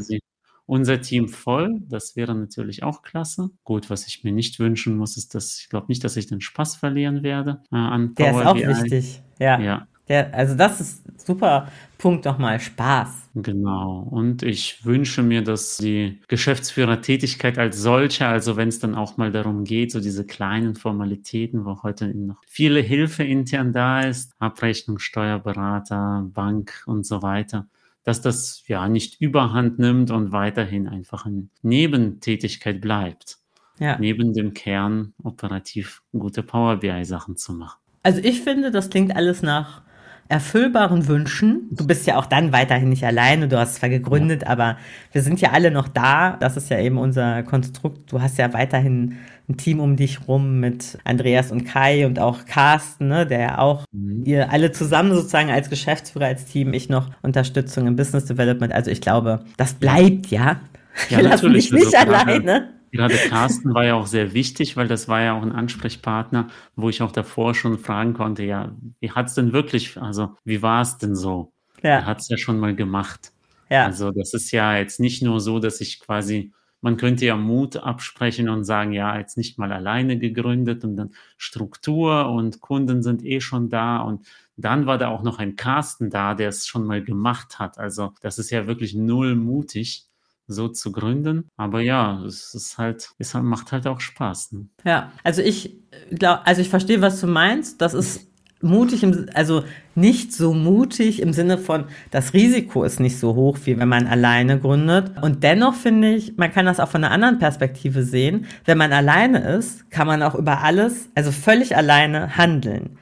unser 0.67 1.01
Team 1.01 1.29
voll. 1.29 1.81
Das 1.89 2.17
wäre 2.17 2.35
natürlich 2.35 2.83
auch 2.83 3.03
klasse. 3.03 3.51
Gut, 3.65 3.91
was 3.91 4.07
ich 4.07 4.23
mir 4.25 4.33
nicht 4.33 4.59
wünschen 4.61 4.97
muss, 4.97 5.17
ist, 5.17 5.35
dass 5.35 5.59
ich 5.59 5.69
glaube 5.69 5.87
nicht, 5.89 6.05
dass 6.05 6.17
ich 6.17 6.27
den 6.29 6.41
Spaß 6.41 6.77
verlieren 6.77 7.23
werde 7.23 7.63
äh, 7.73 7.77
an 7.77 8.15
Der 8.15 8.31
ist 8.31 8.47
auch 8.47 8.55
BI. 8.55 8.67
wichtig. 8.69 9.23
Ja. 9.39 9.59
Ja, 9.59 9.87
Der, 10.11 10.35
also 10.35 10.57
das 10.57 10.81
ist 10.81 11.05
super 11.25 11.69
Punkt 11.97 12.25
nochmal. 12.25 12.59
Spaß. 12.59 13.31
Genau. 13.37 14.09
Und 14.11 14.43
ich 14.43 14.85
wünsche 14.85 15.23
mir, 15.23 15.43
dass 15.45 15.77
die 15.77 16.21
Geschäftsführertätigkeit 16.27 17.59
als 17.59 17.79
solche, 17.79 18.27
also 18.27 18.57
wenn 18.57 18.67
es 18.69 18.81
dann 18.81 18.97
auch 18.97 19.17
mal 19.19 19.31
darum 19.31 19.63
geht, 19.63 19.93
so 19.93 20.01
diese 20.01 20.27
kleinen 20.27 20.75
Formalitäten, 20.75 21.65
wo 21.65 21.83
heute 21.85 22.09
noch 22.09 22.41
viele 22.45 22.81
Hilfe 22.81 23.23
intern 23.23 23.73
da 23.73 24.01
ist, 24.01 24.33
Abrechnung, 24.41 24.99
Steuerberater, 24.99 26.27
Bank 26.35 26.83
und 26.87 27.07
so 27.07 27.23
weiter, 27.23 27.69
dass 28.03 28.21
das 28.21 28.65
ja 28.67 28.89
nicht 28.89 29.21
überhand 29.21 29.79
nimmt 29.79 30.11
und 30.11 30.33
weiterhin 30.33 30.89
einfach 30.89 31.25
eine 31.25 31.47
Nebentätigkeit 31.63 32.81
bleibt, 32.81 33.39
Ja. 33.79 33.97
neben 34.01 34.33
dem 34.33 34.55
Kern 34.55 35.13
operativ 35.23 36.03
gute 36.13 36.43
Power 36.43 36.79
BI 36.79 37.05
Sachen 37.05 37.37
zu 37.37 37.53
machen. 37.53 37.79
Also 38.03 38.21
ich 38.25 38.41
finde, 38.41 38.73
das 38.73 38.91
klingt 38.91 39.15
alles 39.15 39.43
nach 39.43 39.83
erfüllbaren 40.31 41.07
Wünschen. 41.09 41.69
Du 41.71 41.87
bist 41.87 42.07
ja 42.07 42.17
auch 42.17 42.27
dann 42.27 42.53
weiterhin 42.53 42.89
nicht 42.89 43.05
alleine, 43.05 43.49
du 43.49 43.59
hast 43.59 43.75
zwar 43.77 43.89
gegründet, 43.89 44.47
aber 44.47 44.77
wir 45.13 45.23
sind 45.23 45.41
ja 45.41 45.51
alle 45.51 45.71
noch 45.71 45.89
da. 45.89 46.37
Das 46.41 46.57
ist 46.57 46.71
ja 46.71 46.79
eben 46.79 46.99
unser 46.99 47.43
Konstrukt. 47.43 48.11
Du 48.13 48.21
hast 48.23 48.39
ja 48.39 48.53
weiterhin 48.53 49.17
ein 49.49 49.57
Team 49.57 49.81
um 49.81 49.97
dich 49.97 50.29
rum 50.29 50.61
mit 50.61 50.99
Andreas 51.05 51.51
und 51.51 51.65
Kai 51.65 52.07
und 52.07 52.19
auch 52.21 52.45
Carsten, 52.47 53.09
ne, 53.09 53.27
der 53.27 53.41
ja 53.41 53.59
auch 53.59 53.85
Mhm. 53.93 54.23
ihr 54.25 54.51
alle 54.53 54.71
zusammen 54.73 55.13
sozusagen 55.15 55.51
als 55.51 55.69
Geschäftsführer, 55.69 56.27
als 56.27 56.45
Team, 56.45 56.73
ich 56.73 56.89
noch 56.89 57.11
Unterstützung 57.23 57.87
im 57.89 57.97
Business 57.97 58.27
Development. 58.27 58.73
Also 58.73 58.91
ich 58.91 59.01
glaube, 59.01 59.41
das 59.57 59.75
bleibt 59.75 60.29
ja. 60.29 60.61
Ja, 61.09 61.19
Wir 61.19 61.23
lassen 61.29 61.53
dich 61.53 61.73
nicht 61.73 61.91
gerade- 61.93 62.17
alleine. 62.17 62.69
Gerade 62.93 63.21
Carsten 63.21 63.73
war 63.75 63.85
ja 63.85 63.95
auch 63.95 64.07
sehr 64.07 64.35
wichtig, 64.35 64.77
weil 64.77 64.89
das 64.89 65.07
war 65.09 65.21
ja 65.23 65.35
auch 65.39 65.43
ein 65.43 65.53
Ansprechpartner, 65.53 66.49
wo 66.75 66.89
ich 66.89 67.03
auch 67.03 67.13
davor 67.13 67.55
schon 67.55 67.79
fragen 67.79 68.15
konnte, 68.15 68.43
ja, 68.45 68.75
wie 69.01 69.13
hat's 69.13 69.35
denn 69.35 69.53
wirklich, 69.53 69.97
also 70.01 70.35
wie 70.45 70.61
war 70.63 70.83
es 70.83 70.99
denn 70.99 71.15
so? 71.15 71.53
Er 71.93 72.05
Ja, 72.05 72.07
hat's 72.07 72.29
ja 72.29 72.37
schon 72.37 72.59
mal 72.59 72.75
gemacht. 72.75 73.33
ja, 73.71 73.81
Also 73.81 74.11
das 74.11 74.35
ist 74.35 74.51
ja 74.51 74.77
jetzt 74.77 74.99
nicht 75.01 75.23
nur 75.23 75.41
so, 75.41 75.61
dass 75.61 75.81
ich 75.81 76.01
quasi, 76.01 76.53
man 76.81 76.97
könnte 76.97 77.27
ja 77.27 77.37
Mut 77.37 77.77
absprechen 77.77 78.49
und 78.49 78.65
sagen, 78.65 78.93
ja, 78.93 79.17
jetzt 79.19 79.37
nicht 79.39 79.57
mal 79.59 79.73
alleine 79.73 80.19
gegründet 80.19 80.85
und 80.85 80.97
dann 80.97 81.15
Struktur 81.39 82.29
und 82.31 82.61
Kunden 82.61 83.03
sind 83.03 83.25
eh 83.25 83.41
schon 83.41 83.69
da 83.71 83.99
und 84.01 84.27
dann 84.57 84.87
war 84.87 84.99
da 84.99 85.09
auch 85.09 85.23
noch 85.23 85.39
ein 85.39 85.57
Carsten 85.57 86.11
da, 86.11 86.35
der 86.35 86.49
es 86.51 86.67
schon 86.67 86.85
mal 86.87 87.03
gemacht 87.03 87.59
hat. 87.59 87.79
Also 87.79 88.13
das 88.21 88.39
ist 88.39 88.51
ja 88.51 88.67
wirklich 88.67 88.95
null 88.95 89.35
mutig, 89.37 90.07
so 90.51 90.69
zu 90.69 90.93
gründen. 90.93 91.49
Aber 91.57 91.81
ja, 91.81 92.23
es 92.25 92.55
ist 92.55 92.79
halt, 92.79 93.11
es 93.19 93.35
macht 93.35 93.73
halt 93.73 93.87
auch 93.87 94.01
Spaß. 94.01 94.53
Ne? 94.53 94.67
ja. 94.85 95.13
Also 95.25 95.43
ich 95.43 95.77
glaube, 96.11 96.47
also 96.47 96.61
ich 96.61 96.69
verstehe, 96.69 97.01
was 97.01 97.21
du 97.21 97.27
meinst. 97.27 97.81
Das 97.81 97.95
ist 97.95 98.31
mutig, 98.63 99.03
im, 99.03 99.27
also 99.35 99.65
nicht 99.95 100.33
so 100.33 100.53
mutig 100.53 101.21
im 101.23 101.33
Sinne 101.33 101.59
von, 101.59 101.85
das 102.11 102.35
Risiko 102.35 102.85
ist 102.85 103.01
nicht 103.01 103.19
so 103.19 103.35
hoch, 103.35 103.59
wie 103.65 103.79
wenn 103.79 103.89
man 103.89 104.07
alleine 104.07 104.59
gründet. 104.59 105.13
Und 105.23 105.43
dennoch 105.43 105.75
finde 105.75 106.15
ich, 106.15 106.37
man 106.37 106.53
kann 106.53 106.67
das 106.67 106.81
auch 106.81 106.89
von 106.89 107.05
einer 107.05 107.13
anderen 107.13 107.39
Perspektive 107.39 108.03
sehen. 108.03 108.47
Wenn 108.65 108.79
man 108.79 108.93
alleine 108.93 109.39
ist, 109.57 109.91
kann 109.91 110.07
man 110.07 110.23
auch 110.23 110.35
über 110.35 110.63
alles, 110.63 111.09
also 111.15 111.33
völlig 111.33 111.77
alleine 111.77 112.37
handeln. 112.37 112.99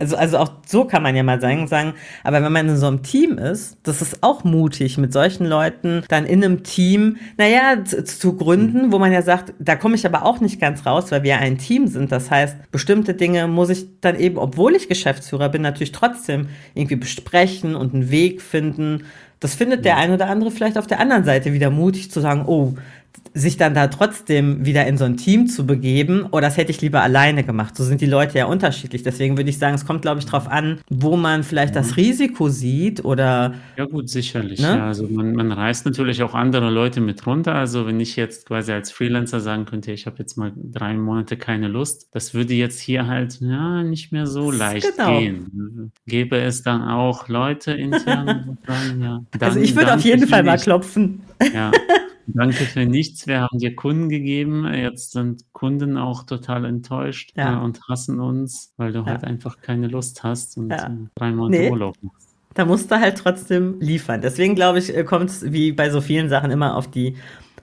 Also, 0.00 0.16
also 0.16 0.38
auch 0.38 0.50
so 0.66 0.84
kann 0.84 1.02
man 1.02 1.14
ja 1.14 1.22
mal 1.22 1.40
sagen, 1.40 1.68
sagen, 1.68 1.94
aber 2.24 2.42
wenn 2.42 2.52
man 2.52 2.68
in 2.68 2.76
so 2.76 2.88
einem 2.88 3.04
Team 3.04 3.38
ist, 3.38 3.78
das 3.84 4.02
ist 4.02 4.20
auch 4.22 4.42
mutig, 4.42 4.98
mit 4.98 5.12
solchen 5.12 5.46
Leuten 5.46 6.02
dann 6.08 6.26
in 6.26 6.44
einem 6.44 6.64
Team, 6.64 7.18
naja, 7.38 7.84
zu, 7.84 8.02
zu 8.02 8.36
gründen, 8.36 8.90
wo 8.90 8.98
man 8.98 9.12
ja 9.12 9.22
sagt, 9.22 9.54
da 9.60 9.76
komme 9.76 9.94
ich 9.94 10.04
aber 10.04 10.24
auch 10.24 10.40
nicht 10.40 10.60
ganz 10.60 10.84
raus, 10.86 11.12
weil 11.12 11.22
wir 11.22 11.38
ein 11.38 11.56
Team 11.58 11.86
sind. 11.86 12.10
Das 12.10 12.32
heißt, 12.32 12.56
bestimmte 12.72 13.14
Dinge 13.14 13.46
muss 13.46 13.70
ich 13.70 13.86
dann 14.00 14.18
eben, 14.18 14.38
obwohl 14.38 14.74
ich 14.74 14.88
Geschäftsführer 14.88 15.48
bin, 15.48 15.62
natürlich 15.62 15.92
trotzdem 15.92 16.48
irgendwie 16.74 16.96
besprechen 16.96 17.76
und 17.76 17.94
einen 17.94 18.10
Weg 18.10 18.42
finden. 18.42 19.04
Das 19.38 19.54
findet 19.54 19.84
der 19.84 19.96
ein 19.96 20.10
oder 20.10 20.28
andere 20.28 20.50
vielleicht 20.50 20.78
auf 20.78 20.86
der 20.86 21.00
anderen 21.00 21.24
Seite 21.24 21.52
wieder 21.52 21.70
mutig 21.70 22.10
zu 22.10 22.20
sagen, 22.20 22.44
oh, 22.46 22.74
sich 23.32 23.56
dann 23.56 23.74
da 23.74 23.86
trotzdem 23.86 24.64
wieder 24.66 24.86
in 24.88 24.96
so 24.98 25.04
ein 25.04 25.16
Team 25.16 25.46
zu 25.46 25.64
begeben, 25.64 26.22
oder 26.32 26.42
das 26.42 26.56
hätte 26.56 26.72
ich 26.72 26.80
lieber 26.80 27.00
alleine 27.02 27.44
gemacht. 27.44 27.76
So 27.76 27.84
sind 27.84 28.00
die 28.00 28.06
Leute 28.06 28.36
ja 28.38 28.46
unterschiedlich. 28.46 29.04
Deswegen 29.04 29.36
würde 29.36 29.50
ich 29.50 29.58
sagen, 29.58 29.74
es 29.76 29.86
kommt, 29.86 30.02
glaube 30.02 30.18
ich, 30.18 30.26
drauf 30.26 30.48
an, 30.48 30.80
wo 30.90 31.16
man 31.16 31.44
vielleicht 31.44 31.76
das 31.76 31.96
Risiko 31.96 32.48
sieht 32.48 33.04
oder 33.04 33.54
Ja 33.76 33.84
gut, 33.84 34.08
sicherlich. 34.08 34.60
Ne? 34.60 34.66
Ja, 34.66 34.86
also 34.88 35.06
man, 35.06 35.34
man 35.34 35.52
reißt 35.52 35.86
natürlich 35.86 36.22
auch 36.24 36.34
andere 36.34 36.70
Leute 36.70 37.00
mit 37.00 37.24
runter. 37.24 37.54
Also 37.54 37.86
wenn 37.86 38.00
ich 38.00 38.16
jetzt 38.16 38.46
quasi 38.46 38.72
als 38.72 38.90
Freelancer 38.90 39.38
sagen 39.40 39.64
könnte, 39.64 39.92
ich 39.92 40.06
habe 40.06 40.16
jetzt 40.18 40.36
mal 40.36 40.52
drei 40.56 40.94
Monate 40.94 41.36
keine 41.36 41.68
Lust, 41.68 42.08
das 42.12 42.34
würde 42.34 42.54
jetzt 42.54 42.80
hier 42.80 43.06
halt 43.06 43.38
ja 43.40 43.84
nicht 43.84 44.10
mehr 44.12 44.26
so 44.26 44.50
leicht 44.50 44.96
Genau. 44.96 45.18
gehen. 45.20 45.92
Gäbe 46.06 46.36
es 46.38 46.62
dann 46.64 46.82
auch 46.82 47.28
Leute 47.28 47.72
intern, 47.72 48.58
die 48.64 48.66
sagen, 48.66 49.02
ja. 49.02 49.22
also 49.40 49.54
dann- 49.56 49.62
ich 49.64 49.76
würde 49.76 49.94
auf 49.94 50.00
jeden 50.04 50.26
Fall 50.26 50.42
mal 50.42 50.58
klopfen. 50.58 51.22
Ja. 51.54 51.70
Danke 52.34 52.64
für 52.64 52.86
nichts. 52.86 53.26
Wir 53.26 53.40
haben 53.42 53.58
dir 53.58 53.74
Kunden 53.74 54.08
gegeben. 54.08 54.66
Jetzt 54.72 55.12
sind 55.12 55.44
Kunden 55.52 55.96
auch 55.96 56.24
total 56.24 56.64
enttäuscht 56.64 57.32
Ja. 57.36 57.58
äh, 57.58 57.64
und 57.64 57.80
hassen 57.88 58.20
uns, 58.20 58.72
weil 58.76 58.92
du 58.92 59.00
Ja. 59.00 59.06
halt 59.06 59.24
einfach 59.24 59.60
keine 59.60 59.88
Lust 59.88 60.22
hast 60.22 60.56
und 60.56 60.70
Ja. 60.70 60.86
äh, 60.86 60.90
drei 61.14 61.30
Monate 61.32 61.62
Nee. 61.62 61.70
Urlaub 61.70 61.96
machst. 62.02 62.28
Da 62.54 62.64
musst 62.64 62.90
du 62.90 63.00
halt 63.00 63.16
trotzdem 63.16 63.76
liefern. 63.80 64.20
Deswegen 64.20 64.54
glaube 64.54 64.80
ich, 64.80 64.92
kommt 65.06 65.30
es 65.30 65.52
wie 65.52 65.72
bei 65.72 65.88
so 65.90 66.00
vielen 66.00 66.28
Sachen 66.28 66.50
immer 66.50 66.76
auf 66.76 66.90
die 66.90 67.16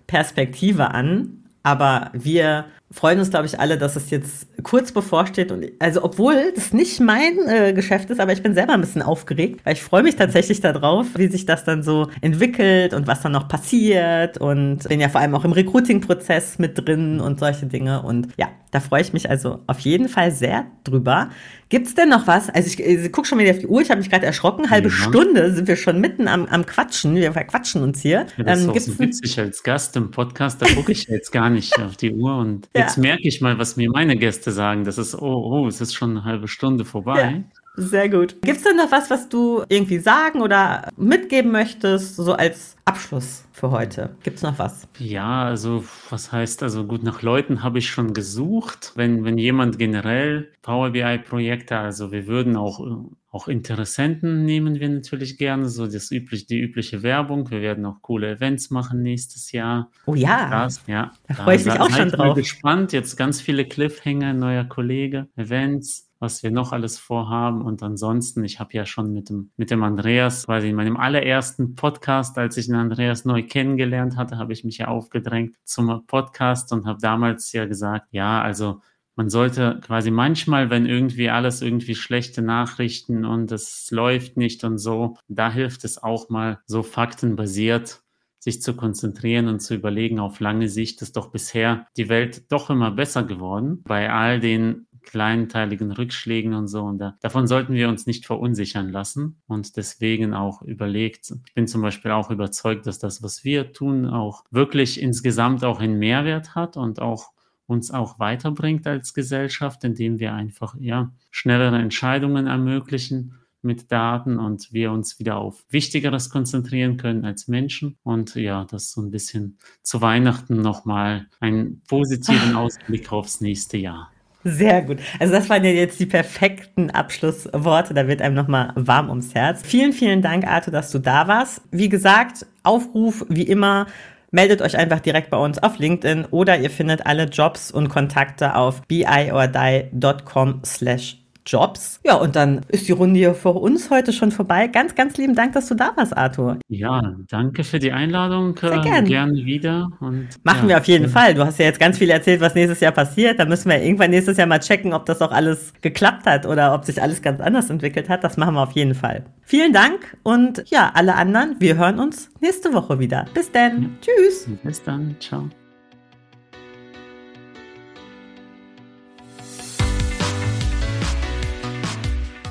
Perspektive 0.08 0.91
an. 0.91 1.43
Aber 1.63 2.12
wir 2.13 2.65
freuen 2.91 3.19
uns, 3.19 3.30
glaube 3.30 3.45
ich, 3.45 3.60
alle, 3.60 3.78
dass 3.78 3.95
es 3.95 4.10
jetzt 4.10 4.47
kurz 4.63 4.91
bevorsteht. 4.91 5.52
Und 5.52 5.65
also, 5.80 6.04
obwohl 6.04 6.54
das 6.56 6.73
nicht 6.73 7.00
mein 7.00 7.38
äh, 7.47 7.73
Geschäft 7.73 8.10
ist, 8.10 8.19
aber 8.19 8.32
ich 8.32 8.41
bin 8.41 8.54
selber 8.54 8.73
ein 8.73 8.82
bisschen 8.82 9.02
aufgeregt, 9.02 9.62
weil 9.65 9.73
ich 9.73 9.84
freue 9.84 10.04
mich 10.04 10.15
tatsächlich 10.15 10.62
darauf, 10.62 11.06
wie 11.15 11.28
sich 11.28 11.45
das 11.45 11.65
dann 11.65 11.84
so 11.84 12.10
entwickelt 12.21 12.93
und 12.93 13.08
was 13.08 13.21
dann 13.21 13.34
noch 13.34 13.47
passiert. 13.47 14.38
Und 14.38 14.88
bin 14.88 15.00
ja 15.02 15.10
vor 15.10 15.21
allem 15.21 15.36
auch 15.36 15.43
im 15.43 15.52
Recruiting-Prozess 15.52 16.60
mit 16.60 16.78
drin 16.88 17.19
und 17.19 17.39
solche 17.39 17.65
Dinge. 17.65 18.02
Und 18.02 18.30
ja, 18.38 18.47
da 18.71 18.80
freue 18.80 19.02
ich 19.02 19.13
mich 19.13 19.30
also 19.30 19.60
auf 19.67 19.80
jeden 19.80 20.08
Fall 20.10 20.32
sehr 20.32 20.65
drüber. 20.84 21.30
Gibt's 21.69 21.95
denn 21.95 22.08
noch 22.08 22.28
was? 22.28 22.50
Also 22.50 22.67
ich, 22.67 22.80
ich 22.80 23.12
gucke 23.12 23.28
schon 23.28 23.39
wieder 23.39 23.52
auf 23.52 23.60
die 23.60 23.67
Uhr, 23.67 23.82
ich 23.82 23.89
habe 23.89 24.00
mich 24.00 24.10
gerade 24.10 24.26
erschrocken. 24.26 24.69
Halbe 24.69 24.88
Ja. 24.88 24.93
Stunde 24.93 25.54
sind 25.54 25.67
wir 25.67 25.76
schon 25.76 26.00
mitten 26.00 26.30
am, 26.30 26.45
am 26.45 26.65
Quatschen. 26.65 27.15
Wir 27.15 27.34
verquatschen 27.34 27.84
uns 27.84 28.02
hier. 28.02 28.26
Ja, 28.38 28.43
das 28.45 28.60
ist 28.60 28.65
Ähm, 28.67 28.73
gibt's 28.73 28.86
so 28.86 29.00
witzig 29.00 29.39
als 29.39 29.63
Gast 29.63 29.97
im 29.97 30.12
Podcast, 30.12 30.62
da 30.62 30.65
gucke 30.67 30.93
ich 30.93 31.08
jetzt 31.08 31.32
gar 31.32 31.50
nicht 31.50 31.78
auf 31.80 31.97
die 31.97 32.13
Uhr 32.13 32.38
und 32.38 32.69
Ja. 32.77 32.83
jetzt 32.83 32.97
merke 32.97 33.27
ich 33.27 33.41
mal, 33.41 33.57
was 33.57 33.75
mir 33.75 33.89
meine 33.91 34.15
Gäste 34.15 34.51
sagen. 34.51 34.83
Das 34.83 34.97
ist, 34.97 35.15
oh, 35.15 35.51
oh, 35.51 35.67
es 35.67 35.81
ist 35.81 35.93
schon 35.95 36.11
eine 36.11 36.23
halbe 36.23 36.47
Stunde 36.47 36.85
vorbei. 36.85 37.43
Sehr 37.79 38.09
gut. 38.09 38.41
Gibt's 38.41 38.63
denn 38.63 38.75
noch 38.77 38.91
was, 38.91 39.11
was 39.11 39.29
du 39.29 39.63
irgendwie 39.69 39.99
sagen 39.99 40.41
oder 40.41 40.89
mitgeben 40.97 41.51
möchtest, 41.51 42.15
so 42.15 42.33
als 42.33 42.75
Abschluss 42.85 43.45
für 43.51 43.69
heute? 43.69 44.15
Gibt's 44.23 44.41
noch 44.41 44.57
was? 44.57 44.87
Ja, 44.97 45.43
also 45.43 45.83
was 46.09 46.31
heißt, 46.31 46.63
also 46.63 46.85
gut, 46.85 47.03
nach 47.03 47.21
Leuten 47.21 47.61
habe 47.61 47.77
ich 47.77 47.87
schon 47.89 48.13
gesucht. 48.13 48.93
Wenn, 48.95 49.23
wenn 49.25 49.37
jemand 49.37 49.77
generell 49.77 50.51
Power 50.63 50.89
BI-Projekte, 50.89 51.77
also 51.77 52.11
wir 52.11 52.25
würden 52.25 52.57
auch, 52.57 52.79
äh, 52.79 52.93
auch 53.38 53.47
Interessenten 53.47 54.45
nehmen 54.45 54.80
wir 54.80 54.89
natürlich 54.89 55.38
gerne, 55.38 55.69
so 55.69 55.86
das 55.86 56.10
üblich, 56.10 56.47
die 56.47 56.60
übliche 56.60 57.04
Werbung. 57.04 57.52
Wir 57.52 57.62
werden 57.62 57.86
auch 57.86 58.02
coole 58.02 58.32
Events 58.32 58.71
machen 58.71 59.04
nächstes 59.04 59.52
Jahr. 59.52 59.91
Oh 60.08 60.15
ja. 60.15 60.50
Das, 60.50 60.82
ja. 60.88 61.12
Da 61.28 61.36
freue 61.36 61.58
ich 61.58 61.65
mich 61.65 61.80
auch 61.80 61.88
schon 61.91 62.10
seid 62.10 62.17
mal 62.17 62.26
drauf. 62.30 62.36
gespannt. 62.36 62.93
Jetzt 62.93 63.15
ganz 63.15 63.39
viele 63.39 63.65
Cliffhanger, 63.65 64.34
neuer 64.34 64.63
Kollege, 64.63 65.28
Events, 65.36 66.10
was 66.17 66.41
wir 66.41 66.50
noch 66.50 66.71
alles 66.71 66.97
vorhaben. 66.97 67.62
Und 67.62 67.84
ansonsten, 67.84 68.43
ich 68.43 68.60
habe 68.60 68.73
ja 68.73 68.88
schon 68.88 69.13
mit 69.13 69.30
dem, 69.30 69.52
mit 69.56 69.69
dem 69.69 69.84
Andreas, 69.84 70.47
quasi 70.47 70.69
in 70.69 70.76
meinem 70.76 70.97
allerersten 70.97 71.76
Podcast, 71.76 72.39
als 72.39 72.58
ich 72.58 72.65
den 72.65 72.76
Andreas 72.76 73.23
neu 73.23 73.43
kennengelernt 73.43 74.17
hatte, 74.17 74.39
habe 74.39 74.52
ich 74.52 74.63
mich 74.63 74.80
ja 74.80 74.88
aufgedrängt 74.88 75.54
zum 75.63 76.08
Podcast 76.08 76.73
und 76.73 76.88
habe 76.88 76.97
damals 77.00 77.52
ja 77.52 77.65
gesagt, 77.65 78.08
ja, 78.10 78.41
also 78.41 78.82
man 79.17 79.30
sollte 79.30 79.80
quasi 79.82 80.12
manchmal, 80.12 80.69
wenn 80.69 80.86
irgendwie 80.86 81.30
alles 81.30 81.62
irgendwie 81.62 81.95
schlechte 81.95 82.41
Nachrichten 82.41 83.25
und 83.25 83.51
es 83.51 83.91
läuft 83.91 84.38
nicht 84.38 84.63
und 84.63 84.77
so, 84.77 85.17
da 85.27 85.51
hilft 85.51 85.84
es 85.84 86.01
auch 86.01 86.30
mal 86.30 86.60
so 86.65 86.84
faktenbasiert 86.84 88.01
sich 88.39 88.62
zu 88.62 88.75
konzentrieren 88.75 89.49
und 89.49 89.60
zu 89.60 89.75
überlegen, 89.75 90.19
auf 90.19 90.39
lange 90.39 90.69
Sicht 90.69 91.01
ist 91.01 91.17
doch 91.17 91.32
bisher 91.32 91.88
die 91.97 92.08
Welt 92.08 92.49
doch 92.49 92.69
immer 92.69 92.91
besser 92.91 93.23
geworden. 93.23 93.82
Bei 93.84 94.10
all 94.10 94.39
den 94.39 94.88
kleinteiligen 95.01 95.91
Rückschlägen 95.91 96.53
und 96.53 96.67
so. 96.67 96.84
Und 96.84 96.99
da, 96.99 97.17
davon 97.21 97.47
sollten 97.47 97.73
wir 97.73 97.89
uns 97.89 98.06
nicht 98.06 98.25
verunsichern 98.25 98.89
lassen 98.89 99.41
und 99.47 99.75
deswegen 99.75 100.34
auch 100.34 100.62
überlegt. 100.62 101.34
Ich 101.45 101.53
bin 101.56 101.67
zum 101.67 101.82
Beispiel 101.82 102.12
auch 102.12 102.30
überzeugt, 102.30 102.86
dass 102.86 102.99
das, 102.99 103.23
was 103.23 103.43
wir 103.43 103.73
tun, 103.73 104.06
auch 104.06 104.43
wirklich 104.51 105.01
insgesamt 105.01 105.63
auch 105.63 105.80
einen 105.80 105.97
Mehrwert 105.97 106.56
hat 106.56 106.77
und 106.77 107.01
auch 107.01 107.32
uns 107.67 107.91
auch 107.91 108.17
weiterbringt 108.17 108.88
als 108.88 109.13
Gesellschaft, 109.13 109.84
indem 109.84 110.19
wir 110.19 110.34
einfach 110.34 110.75
ja 110.80 111.12
schnellere 111.30 111.77
Entscheidungen 111.77 112.47
ermöglichen 112.47 113.36
mit 113.62 113.91
Daten 113.91 114.39
und 114.39 114.71
wir 114.71 114.91
uns 114.91 115.19
wieder 115.19 115.38
auf 115.38 115.65
Wichtigeres 115.69 116.30
konzentrieren 116.30 116.97
können 116.97 117.25
als 117.25 117.47
Menschen. 117.47 117.97
Und 118.03 118.36
ja, 118.36 118.65
das 118.65 118.91
so 118.91 119.01
ein 119.01 119.12
bisschen 119.12 119.58
zu 119.84 120.01
Weihnachten 120.01 120.62
nochmal 120.62 121.27
einen 121.39 121.82
positiven 121.88 122.56
Ausblick 122.56 123.12
aufs 123.12 123.41
nächste 123.41 123.77
Jahr. 123.77 124.12
Sehr 124.43 124.82
gut. 124.82 124.99
Also 125.19 125.34
das 125.34 125.49
waren 125.49 125.63
ja 125.65 125.71
jetzt 125.71 125.99
die 125.99 126.06
perfekten 126.06 126.89
Abschlussworte. 126.89 127.93
Da 127.93 128.08
wird 128.08 128.21
einem 128.21 128.36
nochmal 128.36 128.71
warm 128.75 129.10
ums 129.10 129.36
Herz. 129.36 129.62
Vielen, 129.65 129.91
vielen 129.91 130.21
Dank, 130.21 130.47
Arthur, 130.47 130.71
dass 130.71 130.91
du 130.91 130.99
da 130.99 131.27
warst. 131.27 131.62
Wie 131.71 131.89
gesagt, 131.89 132.45
Aufruf 132.63 133.25
wie 133.27 133.43
immer. 133.43 133.88
Meldet 134.31 134.61
euch 134.61 134.77
einfach 134.77 134.99
direkt 134.99 135.29
bei 135.29 135.37
uns 135.37 135.57
auf 135.59 135.79
LinkedIn 135.79 136.25
oder 136.31 136.57
ihr 136.57 136.69
findet 136.69 137.05
alle 137.05 137.25
Jobs 137.25 137.71
und 137.71 137.87
Kontakte 137.89 138.55
auf 138.55 138.81
biordie.com 138.81 140.61
slash 140.65 141.17
Jobs. 141.47 141.99
Ja, 142.05 142.15
und 142.15 142.36
dann 142.36 142.62
ist 142.67 142.88
die 142.88 142.91
Runde 142.91 143.17
hier 143.17 143.33
für 143.33 143.49
uns 143.49 143.89
heute 143.89 144.13
schon 144.13 144.31
vorbei. 144.31 144.67
Ganz, 144.67 144.95
ganz 144.95 145.17
lieben 145.17 145.36
Dank, 145.36 145.53
dass 145.53 145.67
du 145.67 145.75
da 145.75 145.93
warst, 145.95 146.15
Arthur. 146.15 146.60
Ja, 146.67 147.15
danke 147.29 147.63
für 147.63 147.79
die 147.79 147.91
Einladung. 147.91 148.55
Sehr 148.60 148.79
gern. 148.79 149.05
Gerne 149.05 149.45
wieder. 149.45 149.89
Und, 149.99 150.27
Machen 150.43 150.63
ja, 150.63 150.69
wir 150.69 150.77
auf 150.77 150.86
jeden 150.86 151.05
ja. 151.05 151.10
Fall. 151.10 151.33
Du 151.33 151.45
hast 151.45 151.60
ja 151.60 151.65
jetzt 151.65 151.79
ganz 151.79 151.97
viel 151.97 152.10
erzählt, 152.10 152.41
was 152.41 152.55
nächstes 152.55 152.79
Jahr 152.79 152.91
passiert. 152.91 153.39
Da 153.39 153.45
müssen 153.45 153.69
wir 153.69 153.81
irgendwann 153.81 154.12
nächstes 154.12 154.38
Jahr 154.38 154.47
mal 154.47 154.60
checken, 154.60 154.93
ob 154.93 155.05
das 155.05 155.21
auch 155.21 155.31
alles 155.31 155.73
geklappt 155.81 156.25
hat 156.25 156.45
oder 156.45 156.73
ob 156.73 156.86
sich 156.86 157.01
alles 157.01 157.21
ganz 157.21 157.39
anders 157.39 157.69
entwickelt 157.69 158.10
hat. 158.10 158.23
Das 158.23 158.38
machen 158.38 158.55
wir 158.55 158.63
auf 158.63 158.73
jeden 158.73 158.95
Fall. 158.95 159.25
Vielen 159.43 159.73
Dank 159.73 160.17
und 160.23 160.63
ja, 160.67 160.91
alle 160.93 161.15
anderen, 161.15 161.55
wir 161.60 161.77
hören 161.77 161.99
uns 161.99 162.29
nächste 162.41 162.73
Woche 162.73 162.99
wieder. 162.99 163.25
Bis 163.33 163.51
dann. 163.51 163.83
Ja. 163.83 163.89
Tschüss. 164.01 164.47
Bis 164.63 164.83
dann. 164.83 165.15
Ciao. 165.19 165.47